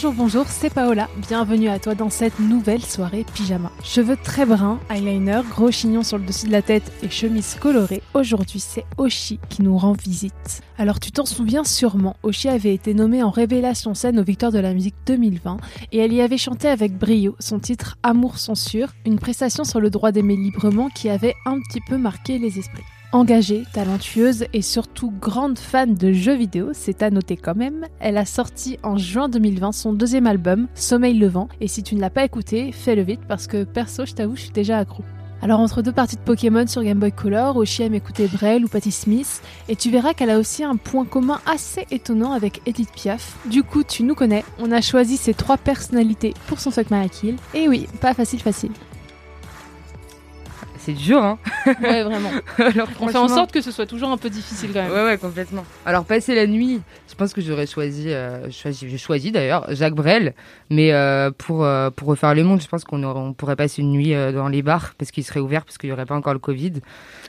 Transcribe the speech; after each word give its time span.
Bonjour, 0.00 0.14
bonjour, 0.14 0.46
c'est 0.46 0.72
Paola. 0.72 1.08
Bienvenue 1.16 1.68
à 1.68 1.80
toi 1.80 1.96
dans 1.96 2.08
cette 2.08 2.38
nouvelle 2.38 2.84
soirée 2.84 3.26
pyjama. 3.34 3.72
Cheveux 3.82 4.16
très 4.16 4.46
bruns, 4.46 4.78
eyeliner, 4.90 5.40
gros 5.50 5.72
chignon 5.72 6.04
sur 6.04 6.18
le 6.18 6.24
dessus 6.24 6.46
de 6.46 6.52
la 6.52 6.62
tête 6.62 6.92
et 7.02 7.10
chemise 7.10 7.56
colorée. 7.56 8.00
Aujourd'hui, 8.14 8.60
c'est 8.60 8.84
Oshi 8.96 9.40
qui 9.48 9.62
nous 9.62 9.76
rend 9.76 9.94
visite. 9.94 10.62
Alors, 10.78 11.00
tu 11.00 11.10
t'en 11.10 11.26
souviens 11.26 11.64
sûrement, 11.64 12.14
Oshi 12.22 12.48
avait 12.48 12.74
été 12.74 12.94
nommée 12.94 13.24
en 13.24 13.30
révélation 13.30 13.92
scène 13.94 14.20
aux 14.20 14.24
Victoires 14.24 14.52
de 14.52 14.60
la 14.60 14.72
musique 14.72 14.94
2020 15.06 15.56
et 15.90 15.98
elle 15.98 16.12
y 16.12 16.20
avait 16.20 16.38
chanté 16.38 16.68
avec 16.68 16.96
brio 16.96 17.34
son 17.40 17.58
titre 17.58 17.98
Amour 18.04 18.38
censure, 18.38 18.92
une 19.04 19.18
prestation 19.18 19.64
sur 19.64 19.80
le 19.80 19.90
droit 19.90 20.12
d'aimer 20.12 20.36
librement 20.36 20.90
qui 20.90 21.08
avait 21.08 21.34
un 21.44 21.58
petit 21.58 21.80
peu 21.80 21.98
marqué 21.98 22.38
les 22.38 22.60
esprits. 22.60 22.84
Engagée, 23.10 23.64
talentueuse 23.72 24.44
et 24.52 24.60
surtout 24.60 25.10
grande 25.10 25.58
fan 25.58 25.94
de 25.94 26.12
jeux 26.12 26.36
vidéo, 26.36 26.72
c'est 26.74 27.02
à 27.02 27.08
noter 27.08 27.38
quand 27.38 27.56
même, 27.56 27.86
elle 28.00 28.18
a 28.18 28.26
sorti 28.26 28.78
en 28.82 28.98
juin 28.98 29.30
2020 29.30 29.72
son 29.72 29.94
deuxième 29.94 30.26
album, 30.26 30.66
Sommeil 30.74 31.18
Levant, 31.18 31.48
et 31.62 31.68
si 31.68 31.82
tu 31.82 31.94
ne 31.94 32.02
l'as 32.02 32.10
pas 32.10 32.26
écouté, 32.26 32.70
fais-le 32.70 33.00
vite 33.00 33.22
parce 33.26 33.46
que 33.46 33.64
perso, 33.64 34.04
je 34.04 34.12
t'avoue, 34.12 34.36
je 34.36 34.42
suis 34.42 34.50
déjà 34.50 34.76
accro. 34.76 35.04
Alors 35.40 35.60
entre 35.60 35.80
deux 35.80 35.92
parties 35.92 36.16
de 36.16 36.20
Pokémon 36.20 36.66
sur 36.66 36.82
Game 36.82 36.98
Boy 36.98 37.12
Color, 37.12 37.56
Oshi 37.56 37.82
aime 37.82 37.94
écouter 37.94 38.26
Brel 38.26 38.66
ou 38.66 38.68
Patti 38.68 38.90
Smith, 38.90 39.40
et 39.70 39.76
tu 39.76 39.90
verras 39.90 40.12
qu'elle 40.12 40.30
a 40.30 40.38
aussi 40.38 40.62
un 40.62 40.76
point 40.76 41.06
commun 41.06 41.40
assez 41.46 41.86
étonnant 41.90 42.32
avec 42.32 42.60
Edith 42.66 42.92
Piaf. 42.92 43.38
Du 43.46 43.62
coup, 43.62 43.84
tu 43.84 44.02
nous 44.02 44.16
connais, 44.16 44.44
on 44.58 44.70
a 44.70 44.82
choisi 44.82 45.16
ces 45.16 45.32
trois 45.32 45.56
personnalités 45.56 46.34
pour 46.46 46.60
son 46.60 46.70
My 46.90 47.08
Kill, 47.08 47.36
et 47.54 47.68
oui, 47.68 47.88
pas 48.02 48.12
facile 48.12 48.40
facile. 48.40 48.72
C'est 50.88 50.94
dur, 50.94 51.22
hein. 51.22 51.38
Ouais, 51.82 52.02
vraiment. 52.02 52.30
Alors, 52.58 52.88
On 52.98 53.08
fait 53.08 53.18
en 53.18 53.28
sorte 53.28 53.52
que 53.52 53.60
ce 53.60 53.70
soit 53.70 53.84
toujours 53.84 54.08
un 54.08 54.16
peu 54.16 54.30
difficile 54.30 54.70
quand 54.72 54.82
même. 54.82 54.90
Ouais, 54.90 55.04
ouais, 55.04 55.18
complètement. 55.18 55.66
Alors, 55.84 56.06
passer 56.06 56.34
la 56.34 56.46
nuit, 56.46 56.80
je 57.10 57.14
pense 57.14 57.34
que 57.34 57.42
j'aurais 57.42 57.66
choisi, 57.66 58.08
euh, 58.08 58.50
choisi 58.50 58.88
j'ai 58.88 58.96
choisi 58.96 59.30
d'ailleurs 59.30 59.66
Jacques 59.74 59.94
Brel, 59.94 60.32
mais 60.70 60.94
euh, 60.94 61.30
pour, 61.30 61.64
euh, 61.64 61.90
pour 61.90 62.08
refaire 62.08 62.34
le 62.34 62.42
monde, 62.42 62.62
je 62.62 62.68
pense 62.68 62.84
qu'on 62.84 63.04
on 63.04 63.34
pourrait 63.34 63.56
passer 63.56 63.82
une 63.82 63.92
nuit 63.92 64.14
euh, 64.14 64.32
dans 64.32 64.48
les 64.48 64.62
bars 64.62 64.94
parce 64.96 65.10
qu'ils 65.10 65.24
seraient 65.24 65.40
ouverts, 65.40 65.66
parce 65.66 65.76
qu'il 65.76 65.90
n'y 65.90 65.92
aurait 65.92 66.06
pas 66.06 66.14
encore 66.14 66.32
le 66.32 66.38
Covid. 66.38 66.72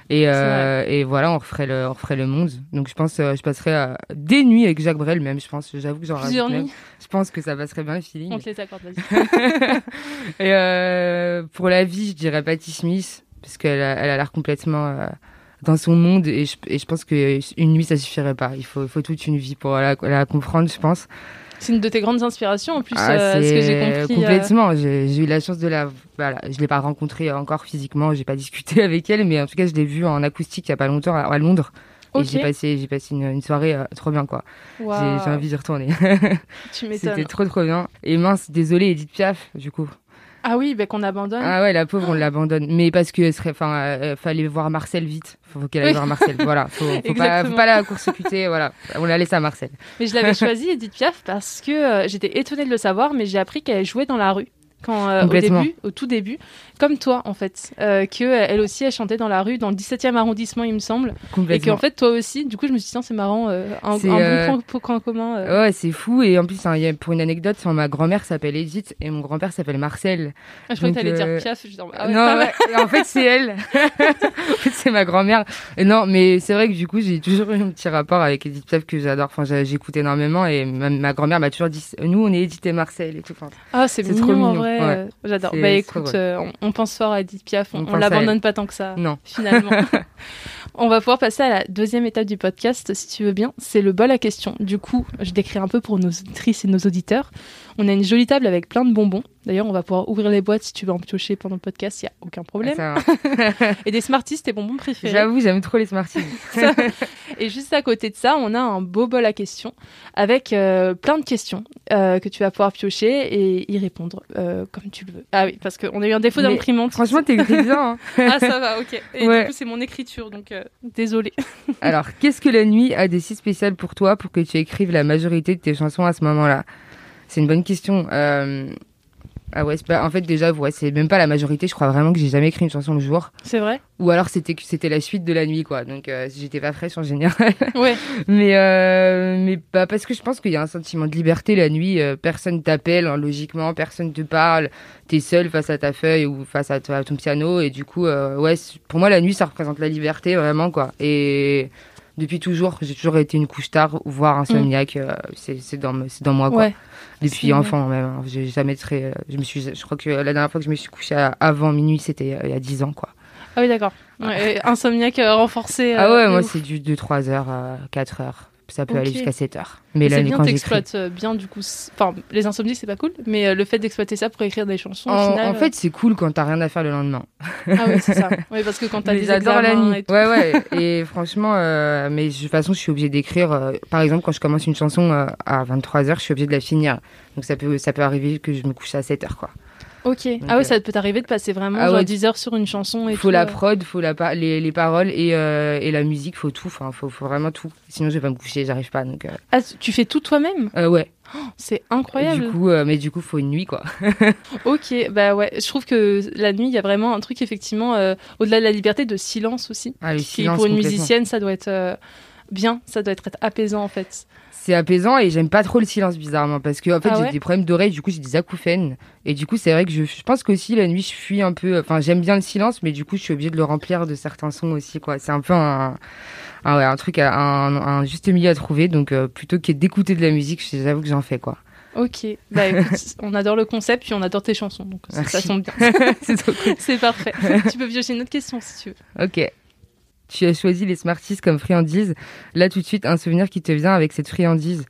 Et, 0.09 0.21
et 0.23 1.03
voilà, 1.03 1.31
on 1.31 1.37
referait, 1.37 1.67
le, 1.67 1.87
on 1.87 1.93
referait 1.93 2.15
le 2.15 2.27
monde. 2.27 2.51
Donc, 2.71 2.87
je 2.87 2.93
pense 2.93 3.17
je 3.17 3.41
passerais 3.41 3.95
des 4.13 4.45
nuits 4.45 4.63
avec 4.63 4.81
Jacques 4.81 4.97
Brel, 4.97 5.19
même, 5.19 5.39
je 5.39 5.49
pense. 5.49 5.69
J'avoue 5.73 5.99
que 5.99 6.05
j'en 6.05 6.19
Plusieurs 6.19 6.49
nuits, 6.49 6.71
Je 7.01 7.07
pense 7.07 7.29
que 7.29 7.41
ça 7.41 7.57
passerait 7.57 7.83
bien 7.83 7.95
le 7.95 8.01
feeling. 8.01 8.31
on 8.31 8.39
te 8.39 8.49
les 8.49 8.59
accorde, 8.59 8.83
vas-y. 8.83 9.81
et 10.47 11.41
pour 11.53 11.69
la 11.69 11.83
vie, 11.83 12.09
je 12.09 12.13
dirais 12.13 12.41
Patti 12.41 12.71
Smith, 12.71 13.23
parce 13.41 13.57
qu'elle 13.57 13.81
a, 13.81 13.95
elle 13.95 14.09
a 14.09 14.17
l'air 14.17 14.31
complètement 14.31 14.87
euh, 14.87 15.07
dans 15.63 15.77
son 15.77 15.95
monde, 15.95 16.27
et 16.27 16.45
je, 16.45 16.55
et 16.67 16.79
je 16.79 16.85
pense 16.85 17.03
qu'une 17.05 17.73
nuit, 17.73 17.83
ça 17.83 17.97
suffirait 17.97 18.35
pas. 18.35 18.51
Il 18.55 18.65
faut, 18.65 18.83
il 18.83 18.89
faut 18.89 19.01
toute 19.01 19.25
une 19.27 19.37
vie 19.37 19.55
pour 19.55 19.71
la, 19.75 19.95
la 20.01 20.25
comprendre, 20.25 20.69
je 20.69 20.79
pense. 20.79 21.07
C'est 21.61 21.73
une 21.73 21.81
de 21.81 21.89
tes 21.89 21.99
grandes 21.99 22.23
inspirations 22.23 22.75
en 22.75 22.81
plus, 22.81 22.95
Ah, 22.97 23.11
euh, 23.11 23.33
ce 23.43 23.53
que 23.53 23.61
j'ai 23.61 23.79
compris. 23.81 24.13
euh, 24.13 24.15
Complètement. 24.21 24.73
J'ai 24.77 25.09
j'ai 25.09 25.23
eu 25.23 25.25
la 25.25 25.41
chance 25.41 25.57
de 25.57 25.67
la. 25.67 25.89
Voilà, 26.15 26.39
je 26.49 26.57
l'ai 26.57 26.67
pas 26.67 26.79
rencontrée 26.79 27.29
encore 27.33 27.65
physiquement, 27.65 28.13
j'ai 28.13 28.23
pas 28.23 28.37
discuté 28.37 28.81
avec 28.83 29.09
elle, 29.09 29.25
mais 29.25 29.41
en 29.41 29.45
tout 29.45 29.55
cas, 29.55 29.67
je 29.67 29.73
l'ai 29.73 29.83
vue 29.83 30.05
en 30.05 30.23
acoustique 30.23 30.67
il 30.67 30.71
y 30.71 30.73
a 30.73 30.77
pas 30.77 30.87
longtemps 30.87 31.15
à, 31.15 31.21
à 31.23 31.37
Londres. 31.37 31.73
Et 32.15 32.23
j'ai 32.23 32.39
passé, 32.39 32.77
j'ai 32.77 32.87
passé 32.87 33.13
une, 33.13 33.23
une 33.23 33.41
soirée 33.41 33.75
euh, 33.75 33.83
trop 33.95 34.09
bien, 34.09 34.25
quoi. 34.25 34.43
J'ai 34.79 35.29
envie 35.29 35.49
d'y 35.49 35.55
retourner. 35.55 35.87
Tu 35.87 35.95
C'était 36.93 37.09
m'étonnes. 37.09 37.25
trop, 37.25 37.45
trop 37.45 37.63
bien. 37.63 37.87
Et 38.03 38.15
mince, 38.17 38.49
désolée, 38.49 38.87
Edith 38.87 39.11
Piaf, 39.11 39.49
du 39.53 39.69
coup. 39.69 39.87
Ah 40.43 40.57
oui, 40.57 40.75
bah, 40.75 40.85
qu'on 40.85 41.03
abandonne. 41.03 41.41
Ah 41.43 41.61
ouais, 41.61 41.73
la 41.73 41.85
pauvre, 41.85 42.09
on 42.09 42.13
l'abandonne. 42.13 42.67
Mais 42.69 42.91
parce 42.91 43.11
que 43.11 43.31
serait, 43.31 43.51
enfin, 43.51 43.73
euh, 43.73 44.15
fallait 44.15 44.47
voir 44.47 44.69
Marcel 44.69 45.05
vite. 45.05 45.37
Faut, 45.41 45.59
faut 45.61 45.67
qu'elle 45.67 45.83
aille 45.83 45.93
voir 45.93 46.07
Marcel. 46.07 46.35
Voilà. 46.39 46.67
Faut, 46.67 46.85
faut 47.05 47.13
pas, 47.13 47.43
faut 47.43 47.55
pas 47.55 47.65
la 47.65 47.83
court-circuiter. 47.83 48.47
Voilà. 48.47 48.71
On 48.95 49.05
la 49.05 49.17
laisse 49.17 49.33
à 49.33 49.39
Marcel. 49.39 49.69
Mais 49.99 50.07
je 50.07 50.15
l'avais 50.15 50.33
choisi, 50.35 50.69
Edith 50.69 50.93
Piaf, 50.93 51.21
parce 51.25 51.61
que 51.61 51.71
euh, 51.71 52.07
j'étais 52.07 52.39
étonnée 52.39 52.65
de 52.65 52.69
le 52.69 52.77
savoir, 52.77 53.13
mais 53.13 53.25
j'ai 53.25 53.39
appris 53.39 53.61
qu'elle 53.61 53.85
jouait 53.85 54.05
dans 54.05 54.17
la 54.17 54.31
rue. 54.31 54.47
Quand, 54.81 55.09
euh, 55.09 55.19
au 55.19 55.23
Complètement. 55.23 55.61
début, 55.63 55.75
au 55.83 55.91
tout 55.91 56.07
début, 56.07 56.37
comme 56.79 56.97
toi 56.97 57.21
en 57.25 57.33
fait, 57.33 57.71
euh, 57.81 58.05
que 58.05 58.23
euh, 58.23 58.45
elle 58.47 58.61
aussi 58.61 58.85
elle 58.85 58.93
chantait 58.93 59.17
dans 59.17 59.27
la 59.27 59.43
rue 59.43 59.57
dans 59.57 59.69
le 59.69 59.75
17e 59.75 60.15
arrondissement 60.15 60.63
il 60.63 60.73
me 60.73 60.79
semble, 60.79 61.15
et 61.49 61.59
qu'en 61.59 61.75
fait 61.75 61.91
toi 61.97 62.09
aussi, 62.09 62.45
du 62.45 62.55
coup 62.55 62.65
je 62.65 62.71
me 62.71 62.77
suis 62.77 62.85
dit 62.85 62.91
tiens 62.91 63.01
c'est 63.01 63.13
marrant, 63.13 63.49
euh, 63.49 63.65
un, 63.83 63.91
un 63.91 64.19
euh, 64.21 64.47
bon 64.47 64.61
point, 64.61 64.79
point 64.79 64.99
commun. 65.01 65.35
euh. 65.37 65.63
Ouais, 65.63 65.71
c'est 65.73 65.91
fou. 65.91 66.23
Et 66.23 66.39
en 66.39 66.45
plus, 66.45 66.65
hein, 66.65 66.77
il 66.77 66.81
y 66.83 66.87
a- 66.87 66.93
pour 66.93 67.11
une 67.11 67.19
anecdote, 67.19 67.57
ma 67.65 67.89
grand-mère 67.89 68.23
s'appelle 68.23 68.55
Edith 68.55 68.95
et 69.01 69.09
mon 69.09 69.19
grand-père 69.19 69.51
s'appelle 69.51 69.77
Marcel. 69.77 70.33
Ah, 70.69 70.75
je 70.75 70.77
croyais 70.77 70.93
que 70.93 70.99
t'allais 70.99 71.11
euh, 71.21 71.35
dire 71.35 71.43
Piaf, 71.43 71.59
je 71.65 71.67
dis, 71.69 71.77
ah 71.79 72.07
ouais, 72.07 72.13
non, 72.13 72.37
ouais, 72.37 72.75
en 72.81 72.87
fait, 72.87 73.03
c'est 73.03 73.25
elle. 73.25 73.49
en 73.75 74.55
fait, 74.55 74.71
c'est 74.89 74.93
ma 74.93 75.05
grand-mère. 75.05 75.45
Non, 75.77 76.05
mais 76.05 76.39
c'est 76.39 76.53
vrai 76.53 76.67
que 76.67 76.73
du 76.73 76.87
coup, 76.87 76.99
j'ai 76.99 77.19
toujours 77.19 77.51
eu 77.51 77.61
un 77.61 77.69
petit 77.69 77.89
rapport 77.89 78.21
avec 78.21 78.45
Edith 78.45 78.65
Piaf 78.65 78.85
que 78.85 78.99
j'adore. 78.99 79.29
Enfin, 79.35 79.43
j'écoute 79.63 79.95
énormément 79.97 80.45
et 80.45 80.65
ma, 80.65 80.89
ma 80.89 81.13
grand-mère 81.13 81.39
m'a 81.39 81.49
toujours 81.49 81.69
dit, 81.69 81.83
nous, 82.01 82.25
on 82.25 82.33
est 82.33 82.41
Edith 82.41 82.65
et 82.65 82.71
Marcel 82.71 83.17
et 83.17 83.21
tout. 83.21 83.33
Enfin, 83.33 83.49
Ah 83.73 83.87
c'est 83.87 84.03
mignon, 84.03 84.21
trop 84.21 84.31
en 84.31 84.35
mignon, 84.35 84.53
vrai, 84.55 84.79
ouais. 84.79 85.05
j'adore. 85.23 85.51
Bah 85.59 85.69
écoute, 85.69 86.11
euh, 86.15 86.37
on, 86.37 86.67
on 86.67 86.71
pense 86.71 86.97
fort 86.97 87.13
à 87.13 87.21
Edith 87.21 87.43
Piaf, 87.43 87.69
on, 87.73 87.85
On 87.87 87.95
l'abandonne 87.95 88.41
pas 88.41 88.53
tant 88.53 88.65
que 88.65 88.73
ça. 88.73 88.95
non. 88.97 89.17
finalement. 89.23 89.71
On 90.75 90.87
va 90.87 90.99
pouvoir 90.99 91.17
passer 91.17 91.43
à 91.43 91.49
la 91.49 91.63
deuxième 91.67 92.05
étape 92.05 92.25
du 92.25 92.37
podcast, 92.37 92.93
si 92.93 93.07
tu 93.07 93.23
veux 93.23 93.33
bien. 93.33 93.53
C'est 93.57 93.81
le 93.81 93.91
bol 93.91 94.11
à 94.11 94.17
questions. 94.17 94.55
Du 94.59 94.77
coup, 94.77 95.05
je 95.19 95.31
décris 95.31 95.59
un 95.59 95.67
peu 95.67 95.81
pour 95.81 95.99
nos 95.99 96.07
auditrices 96.09 96.63
et 96.63 96.67
nos 96.67 96.77
auditeurs. 96.77 97.31
On 97.81 97.87
a 97.87 97.93
une 97.93 98.03
jolie 98.03 98.27
table 98.27 98.45
avec 98.45 98.67
plein 98.67 98.83
de 98.83 98.93
bonbons. 98.93 99.23
D'ailleurs, 99.45 99.65
on 99.65 99.71
va 99.71 99.83
pouvoir 99.83 100.09
ouvrir 100.09 100.29
les 100.29 100.41
boîtes 100.41 100.63
si 100.63 100.73
tu 100.73 100.85
veux 100.85 100.91
en 100.91 100.99
piocher 100.99 101.37
pendant 101.37 101.55
le 101.55 101.61
podcast, 101.61 102.01
il 102.01 102.05
n'y 102.05 102.09
a 102.09 102.13
aucun 102.19 102.43
problème. 102.43 102.75
Et 103.85 103.91
des 103.91 104.01
Smarties, 104.01 104.41
tes 104.43 104.51
bonbons 104.51 104.75
préférés. 104.75 105.13
J'avoue, 105.13 105.39
j'aime 105.39 105.61
trop 105.61 105.77
les 105.77 105.85
Smarties. 105.85 106.19
Et 107.39 107.47
juste 107.49 107.71
à 107.71 107.81
côté 107.81 108.09
de 108.09 108.15
ça, 108.17 108.35
on 108.37 108.53
a 108.53 108.59
un 108.59 108.81
beau 108.81 109.07
bol 109.07 109.25
à 109.25 109.31
questions 109.31 109.73
avec 110.13 110.51
euh, 110.51 110.93
plein 110.93 111.17
de 111.17 111.23
questions 111.23 111.63
euh, 111.93 112.19
que 112.19 112.27
tu 112.27 112.43
vas 112.43 112.51
pouvoir 112.51 112.73
piocher 112.73 113.33
et 113.33 113.71
y 113.71 113.77
répondre 113.77 114.23
euh, 114.37 114.65
comme 114.73 114.89
tu 114.91 115.05
le 115.05 115.13
veux. 115.13 115.25
Ah 115.31 115.45
oui, 115.45 115.57
parce 115.63 115.77
qu'on 115.77 116.01
a 116.01 116.07
eu 116.07 116.11
un 116.11 116.19
défaut 116.19 116.41
d'imprimante. 116.41 116.91
Franchement, 116.91 117.23
t'écris 117.23 117.63
bien. 117.63 117.91
hein. 117.91 117.97
Ah, 118.17 118.39
ça 118.39 118.59
va, 118.59 118.79
ok. 118.79 119.01
Et 119.13 119.25
Ouais. 119.27 119.41
du 119.43 119.47
coup, 119.47 119.53
c'est 119.55 119.65
mon 119.65 119.79
écriture, 119.79 120.29
donc 120.31 120.53
désolé. 120.83 121.31
Alors, 121.79 122.07
qu'est-ce 122.19 122.41
que 122.41 122.49
la 122.49 122.65
nuit 122.65 122.93
a 122.93 123.07
de 123.07 123.19
si 123.19 123.35
spécial 123.35 123.75
pour 123.75 123.95
toi 123.95 124.17
pour 124.17 124.31
que 124.31 124.41
tu 124.41 124.57
écrives 124.57 124.91
la 124.91 125.05
majorité 125.05 125.55
de 125.55 125.61
tes 125.61 125.73
chansons 125.75 126.03
à 126.03 126.11
ce 126.11 126.23
moment-là? 126.25 126.65
C'est 127.29 127.39
une 127.39 127.47
bonne 127.47 127.63
question. 127.63 128.05
Euh, 128.11 128.69
Ah 129.51 129.65
ouais, 129.65 129.75
pas... 129.87 130.05
en 130.05 130.11
fait 130.11 130.21
déjà, 130.21 130.51
ouais, 130.51 130.69
c'est 130.69 130.91
même 130.91 131.07
pas 131.07 131.17
la 131.17 131.25
majorité. 131.25 131.67
Je 131.67 131.73
crois 131.73 131.89
vraiment 131.89 132.13
que 132.13 132.19
j'ai 132.19 132.27
jamais 132.29 132.49
écrit 132.49 132.65
une 132.65 132.69
chanson 132.69 132.93
le 132.93 132.99
jour. 132.99 133.31
C'est 133.43 133.57
vrai? 133.59 133.81
Ou 133.97 134.11
alors 134.11 134.29
c'était 134.29 134.55
c'était 134.61 134.89
la 134.89 135.01
suite 135.01 135.23
de 135.23 135.33
la 135.33 135.45
nuit, 135.47 135.63
quoi. 135.63 135.85
Donc 135.85 136.07
euh, 136.07 136.27
j'étais 136.35 136.59
pas 136.59 136.71
fraîche 136.71 136.97
en 136.99 137.03
général. 137.03 137.53
Ouais. 137.75 137.95
mais 138.27 138.55
euh, 138.55 139.43
mais 139.43 139.59
bah, 139.73 139.87
parce 139.87 140.05
que 140.05 140.13
je 140.13 140.21
pense 140.21 140.39
qu'il 140.39 140.51
y 140.51 140.55
a 140.55 140.61
un 140.61 140.67
sentiment 140.67 141.07
de 141.07 141.15
liberté 141.15 141.55
la 141.55 141.69
nuit. 141.69 141.99
euh, 141.99 142.15
personne 142.15 142.61
t'appelle, 142.61 143.07
hein, 143.07 143.17
logiquement, 143.17 143.73
personne 143.73 144.13
te 144.13 144.21
parle. 144.21 144.69
T'es 145.07 145.19
seul 145.19 145.49
face 145.49 145.71
à 145.71 145.77
ta 145.79 145.93
feuille 145.93 146.27
ou 146.27 146.45
face 146.45 146.69
à, 146.69 146.75
à 146.89 147.03
ton 147.03 147.15
piano 147.15 147.59
et 147.59 147.71
du 147.71 147.85
coup, 147.85 148.05
ouais, 148.05 148.55
pour 148.87 148.99
moi 148.99 149.09
la 149.09 149.19
nuit 149.21 149.33
ça 149.33 149.45
représente 149.45 149.79
la 149.79 149.89
liberté 149.89 150.35
vraiment, 150.35 150.69
quoi. 150.69 150.91
Et 150.99 151.69
depuis 152.19 152.39
toujours, 152.39 152.77
j'ai 152.81 152.93
toujours 152.93 153.17
été 153.17 153.37
une 153.37 153.47
couche 153.47 153.71
tard, 153.71 153.99
voire 154.05 154.37
insomniaque. 154.37 154.97
euh, 154.97 155.13
c'est 155.35 155.77
dans 155.77 155.93
dans 156.21 156.33
moi, 156.33 156.49
quoi. 156.49 156.59
Ouais. 156.65 156.75
Depuis 157.21 157.51
enfant 157.53 157.87
même. 157.87 158.05
hein. 158.05 158.21
J'ai 158.27 158.45
jamais 158.47 158.75
très. 158.75 159.03
euh, 159.05 159.11
Je 159.29 159.37
me 159.37 159.43
suis. 159.43 159.61
Je 159.73 159.83
crois 159.83 159.97
que 159.97 160.09
la 160.09 160.23
dernière 160.23 160.51
fois 160.51 160.59
que 160.59 160.65
je 160.65 160.69
me 160.69 160.75
suis 160.75 160.89
couchée 160.89 161.15
à- 161.15 161.35
avant 161.39 161.71
minuit, 161.71 161.99
c'était 161.99 162.35
euh, 162.35 162.39
il 162.45 162.49
y 162.51 162.53
a 162.53 162.59
10 162.59 162.83
ans, 162.83 162.93
quoi. 162.93 163.09
Ah 163.55 163.61
oui, 163.61 163.67
d'accord. 163.67 163.91
Ouais, 164.19 164.59
insomniaque 164.63 165.19
renforcé. 165.21 165.95
Ah 165.97 166.11
ouais, 166.11 166.27
moi 166.29 166.41
c'est 166.43 166.61
du 166.61 166.79
de 166.79 166.95
3 166.95 167.29
heures 167.29 167.49
à 167.49 167.77
4 167.91 168.21
heures. 168.21 168.48
Ça 168.71 168.85
peut 168.85 168.97
aller 168.97 169.11
jusqu'à 169.11 169.31
7 169.31 169.55
heures. 169.55 169.81
Mais 169.95 170.09
c'est 170.09 170.23
bien, 170.23 170.39
t'exploites 170.39 170.93
euh, 170.95 171.09
bien 171.09 171.35
du 171.35 171.47
coup. 171.47 171.59
Enfin, 171.93 172.13
les 172.31 172.45
insomnies, 172.45 172.75
c'est 172.75 172.85
pas 172.87 172.95
cool, 172.95 173.11
mais 173.25 173.47
euh, 173.47 173.55
le 173.55 173.65
fait 173.65 173.79
d'exploiter 173.79 174.15
ça 174.15 174.29
pour 174.29 174.41
écrire 174.43 174.65
des 174.65 174.77
chansons, 174.77 175.09
au 175.09 175.13
En, 175.13 175.31
final. 175.31 175.47
en 175.47 175.53
fait, 175.55 175.73
c'est 175.75 175.89
cool 175.89 176.15
quand 176.15 176.31
t'as 176.31 176.43
rien 176.45 176.61
à 176.61 176.69
faire 176.69 176.83
le 176.83 176.91
lendemain. 176.91 177.23
euh, 177.67 177.75
ah 177.79 177.85
oui, 177.87 177.95
c'est 177.99 178.13
ça. 178.13 178.29
Oui, 178.51 178.61
parce 178.63 178.77
que 178.79 178.85
quand 178.85 179.01
t'as 179.01 179.13
des 179.13 179.23
j'adore 179.25 179.61
la 179.61 179.69
examens 179.71 179.89
nuit. 179.91 179.99
et 179.99 180.03
tout. 180.03 180.13
Ouais, 180.13 180.27
ouais. 180.27 180.63
et 180.79 181.05
franchement, 181.09 181.53
euh, 181.55 182.09
mais 182.11 182.27
de 182.29 182.33
toute 182.33 182.49
façon, 182.51 182.73
je 182.73 182.79
suis 182.79 182.91
obligée 182.91 183.09
d'écrire. 183.09 183.51
euh, 183.51 183.71
par 183.89 184.01
exemple, 184.01 184.23
quand 184.23 184.31
je 184.31 184.39
commence 184.39 184.67
une 184.67 184.75
chanson 184.75 185.11
euh, 185.11 185.25
à 185.45 185.63
23h, 185.63 186.15
je 186.15 186.21
suis 186.21 186.31
obligée 186.33 186.47
de 186.47 186.51
la 186.51 186.59
finir. 186.59 186.99
Donc 187.35 187.45
ça 187.45 187.55
peut, 187.55 187.77
ça 187.77 187.93
peut 187.93 188.01
arriver 188.03 188.39
que 188.39 188.53
je 188.53 188.65
me 188.67 188.73
couche 188.73 188.93
à 188.95 189.01
7h, 189.01 189.35
quoi. 189.35 189.49
Ok. 190.09 190.25
Donc, 190.27 190.41
ah 190.47 190.55
oui, 190.55 190.61
euh, 190.61 190.63
ça 190.63 190.79
peut 190.79 190.91
t'arriver 190.91 191.21
de 191.21 191.27
passer 191.27 191.53
vraiment 191.53 191.77
ah 191.81 191.87
genre 191.87 191.95
ouais. 191.97 192.03
10 192.05 192.25
heures 192.25 192.37
sur 192.37 192.55
une 192.55 192.65
chanson 192.67 193.07
Il 193.09 193.15
faut 193.17 193.27
tout, 193.27 193.31
la 193.31 193.43
euh. 193.43 193.45
prod, 193.45 193.81
faut 193.83 194.01
la 194.01 194.13
pa- 194.13 194.33
les, 194.35 194.59
les 194.59 194.71
paroles 194.71 195.09
et, 195.09 195.33
euh, 195.33 195.79
et 195.81 195.91
la 195.91 196.03
musique, 196.03 196.35
faut 196.35 196.51
tout. 196.51 196.67
Enfin, 196.67 196.91
faut, 196.91 197.09
faut 197.09 197.25
vraiment 197.27 197.51
tout. 197.51 197.71
Sinon, 197.89 198.09
je 198.09 198.15
vais 198.15 198.21
pas 198.21 198.29
me 198.29 198.35
coucher, 198.35 198.65
j'arrive 198.65 198.89
pas. 198.89 199.03
Donc, 199.03 199.25
euh, 199.25 199.29
Ah, 199.51 199.59
tu 199.79 199.91
fais 199.91 200.05
tout 200.05 200.19
toi-même? 200.19 200.69
Euh, 200.75 200.87
ouais. 200.87 201.11
C'est 201.57 201.83
incroyable. 201.91 202.41
Du 202.45 202.49
coup, 202.51 202.69
euh, 202.69 202.85
mais 202.85 202.97
du 202.97 203.11
coup, 203.11 203.21
faut 203.21 203.37
une 203.37 203.51
nuit, 203.51 203.65
quoi. 203.65 203.83
Ok, 204.65 204.93
bah 205.11 205.35
ouais, 205.35 205.51
je 205.59 205.67
trouve 205.67 205.85
que 205.85 206.21
la 206.35 206.53
nuit, 206.53 206.67
il 206.67 206.73
y 206.73 206.77
a 206.77 206.81
vraiment 206.81 207.13
un 207.13 207.19
truc 207.19 207.41
effectivement 207.41 207.93
euh, 207.95 208.15
au-delà 208.39 208.59
de 208.59 208.63
la 208.63 208.71
liberté 208.71 209.05
de 209.05 209.15
silence 209.15 209.69
aussi. 209.69 209.95
Ah, 210.01 210.13
le 210.13 210.19
qui 210.19 210.25
silence, 210.25 210.55
pour 210.57 210.65
une 210.65 210.75
musicienne, 210.75 211.25
ça 211.25 211.39
doit 211.39 211.51
être 211.51 211.67
euh, 211.67 211.95
bien, 212.51 212.81
ça 212.85 213.01
doit 213.03 213.13
être 213.13 213.29
apaisant 213.41 213.83
en 213.83 213.87
fait. 213.87 214.25
C'est 214.51 214.73
apaisant 214.73 215.17
et 215.17 215.29
j'aime 215.29 215.49
pas 215.49 215.63
trop 215.63 215.79
le 215.79 215.85
silence 215.85 216.17
bizarrement 216.17 216.59
parce 216.59 216.81
que 216.81 216.91
en 216.91 216.99
fait 216.99 217.09
Ah 217.11 217.23
j'ai 217.25 217.31
des 217.31 217.39
problèmes 217.39 217.63
d'oreille 217.65 217.91
du 217.91 218.01
coup 218.01 218.11
j'ai 218.11 218.19
des 218.19 218.35
acouphènes. 218.35 218.97
Et 219.25 219.33
du 219.33 219.45
coup 219.47 219.57
c'est 219.57 219.71
vrai 219.71 219.85
que 219.85 219.91
je, 219.91 220.03
je 220.03 220.21
pense 220.23 220.43
qu'aussi 220.43 220.75
la 220.75 220.87
nuit 220.87 221.01
je 221.01 221.13
fuis 221.13 221.41
un 221.41 221.53
peu 221.53 221.79
enfin 221.79 222.01
j'aime 222.01 222.19
bien 222.21 222.35
le 222.35 222.41
silence 222.41 222.83
mais 222.83 222.91
du 222.91 223.05
coup 223.05 223.15
je 223.17 223.21
suis 223.23 223.33
obligée 223.33 223.49
de 223.49 223.55
le 223.57 223.63
remplir 223.63 224.05
de 224.05 224.15
certains 224.15 224.51
sons 224.51 224.71
aussi 224.71 224.99
quoi. 224.99 225.17
C'est 225.17 225.31
un 225.31 225.41
peu 225.41 225.53
un 225.53 225.97
un, 226.65 226.77
ouais, 226.77 226.83
un 226.83 226.95
truc 226.97 227.17
à- 227.19 227.33
un, 227.33 227.75
un 227.77 228.05
juste 228.05 228.27
milieu 228.27 228.49
à 228.49 228.55
trouver. 228.55 228.89
Donc 228.89 229.11
euh, 229.13 229.27
plutôt 229.27 229.59
que 229.59 229.71
d'écouter 229.71 230.13
de 230.15 230.21
la 230.21 230.31
musique 230.31 230.61
j'avoue 230.71 231.01
que 231.01 231.07
j'en 231.07 231.21
fais 231.21 231.39
quoi. 231.39 231.57
Ok, 231.95 232.27
bah 232.51 232.67
écoute, 232.67 232.99
on 233.23 233.33
adore 233.33 233.55
le 233.55 233.65
concept 233.65 234.03
puis 234.03 234.13
on 234.13 234.21
adore 234.21 234.43
tes 234.43 234.53
chansons, 234.53 234.85
donc 234.85 235.01
ça, 235.09 235.41
tombe 235.41 235.63
bien. 235.63 235.73
c'est 236.21 236.43
cool. 236.43 236.53
C'est 236.77 236.99
parfait. 236.99 237.33
tu 237.71 237.77
peux 237.79 237.87
piocher 237.87 238.13
une 238.13 238.21
autre 238.21 238.29
question 238.29 238.59
si 238.61 238.83
tu 238.83 238.89
veux. 238.89 239.25
ok 239.25 239.51
tu 240.29 240.45
as 240.45 240.53
choisi 240.53 240.85
les 240.85 240.95
Smarties 240.95 241.37
comme 241.37 241.59
friandise 241.59 242.13
là 242.53 242.69
tout 242.69 242.79
de 242.79 242.85
suite 242.85 243.05
un 243.05 243.17
souvenir 243.17 243.49
qui 243.49 243.61
te 243.61 243.71
vient 243.71 243.93
avec 243.93 244.13
cette 244.13 244.29
friandise 244.29 244.85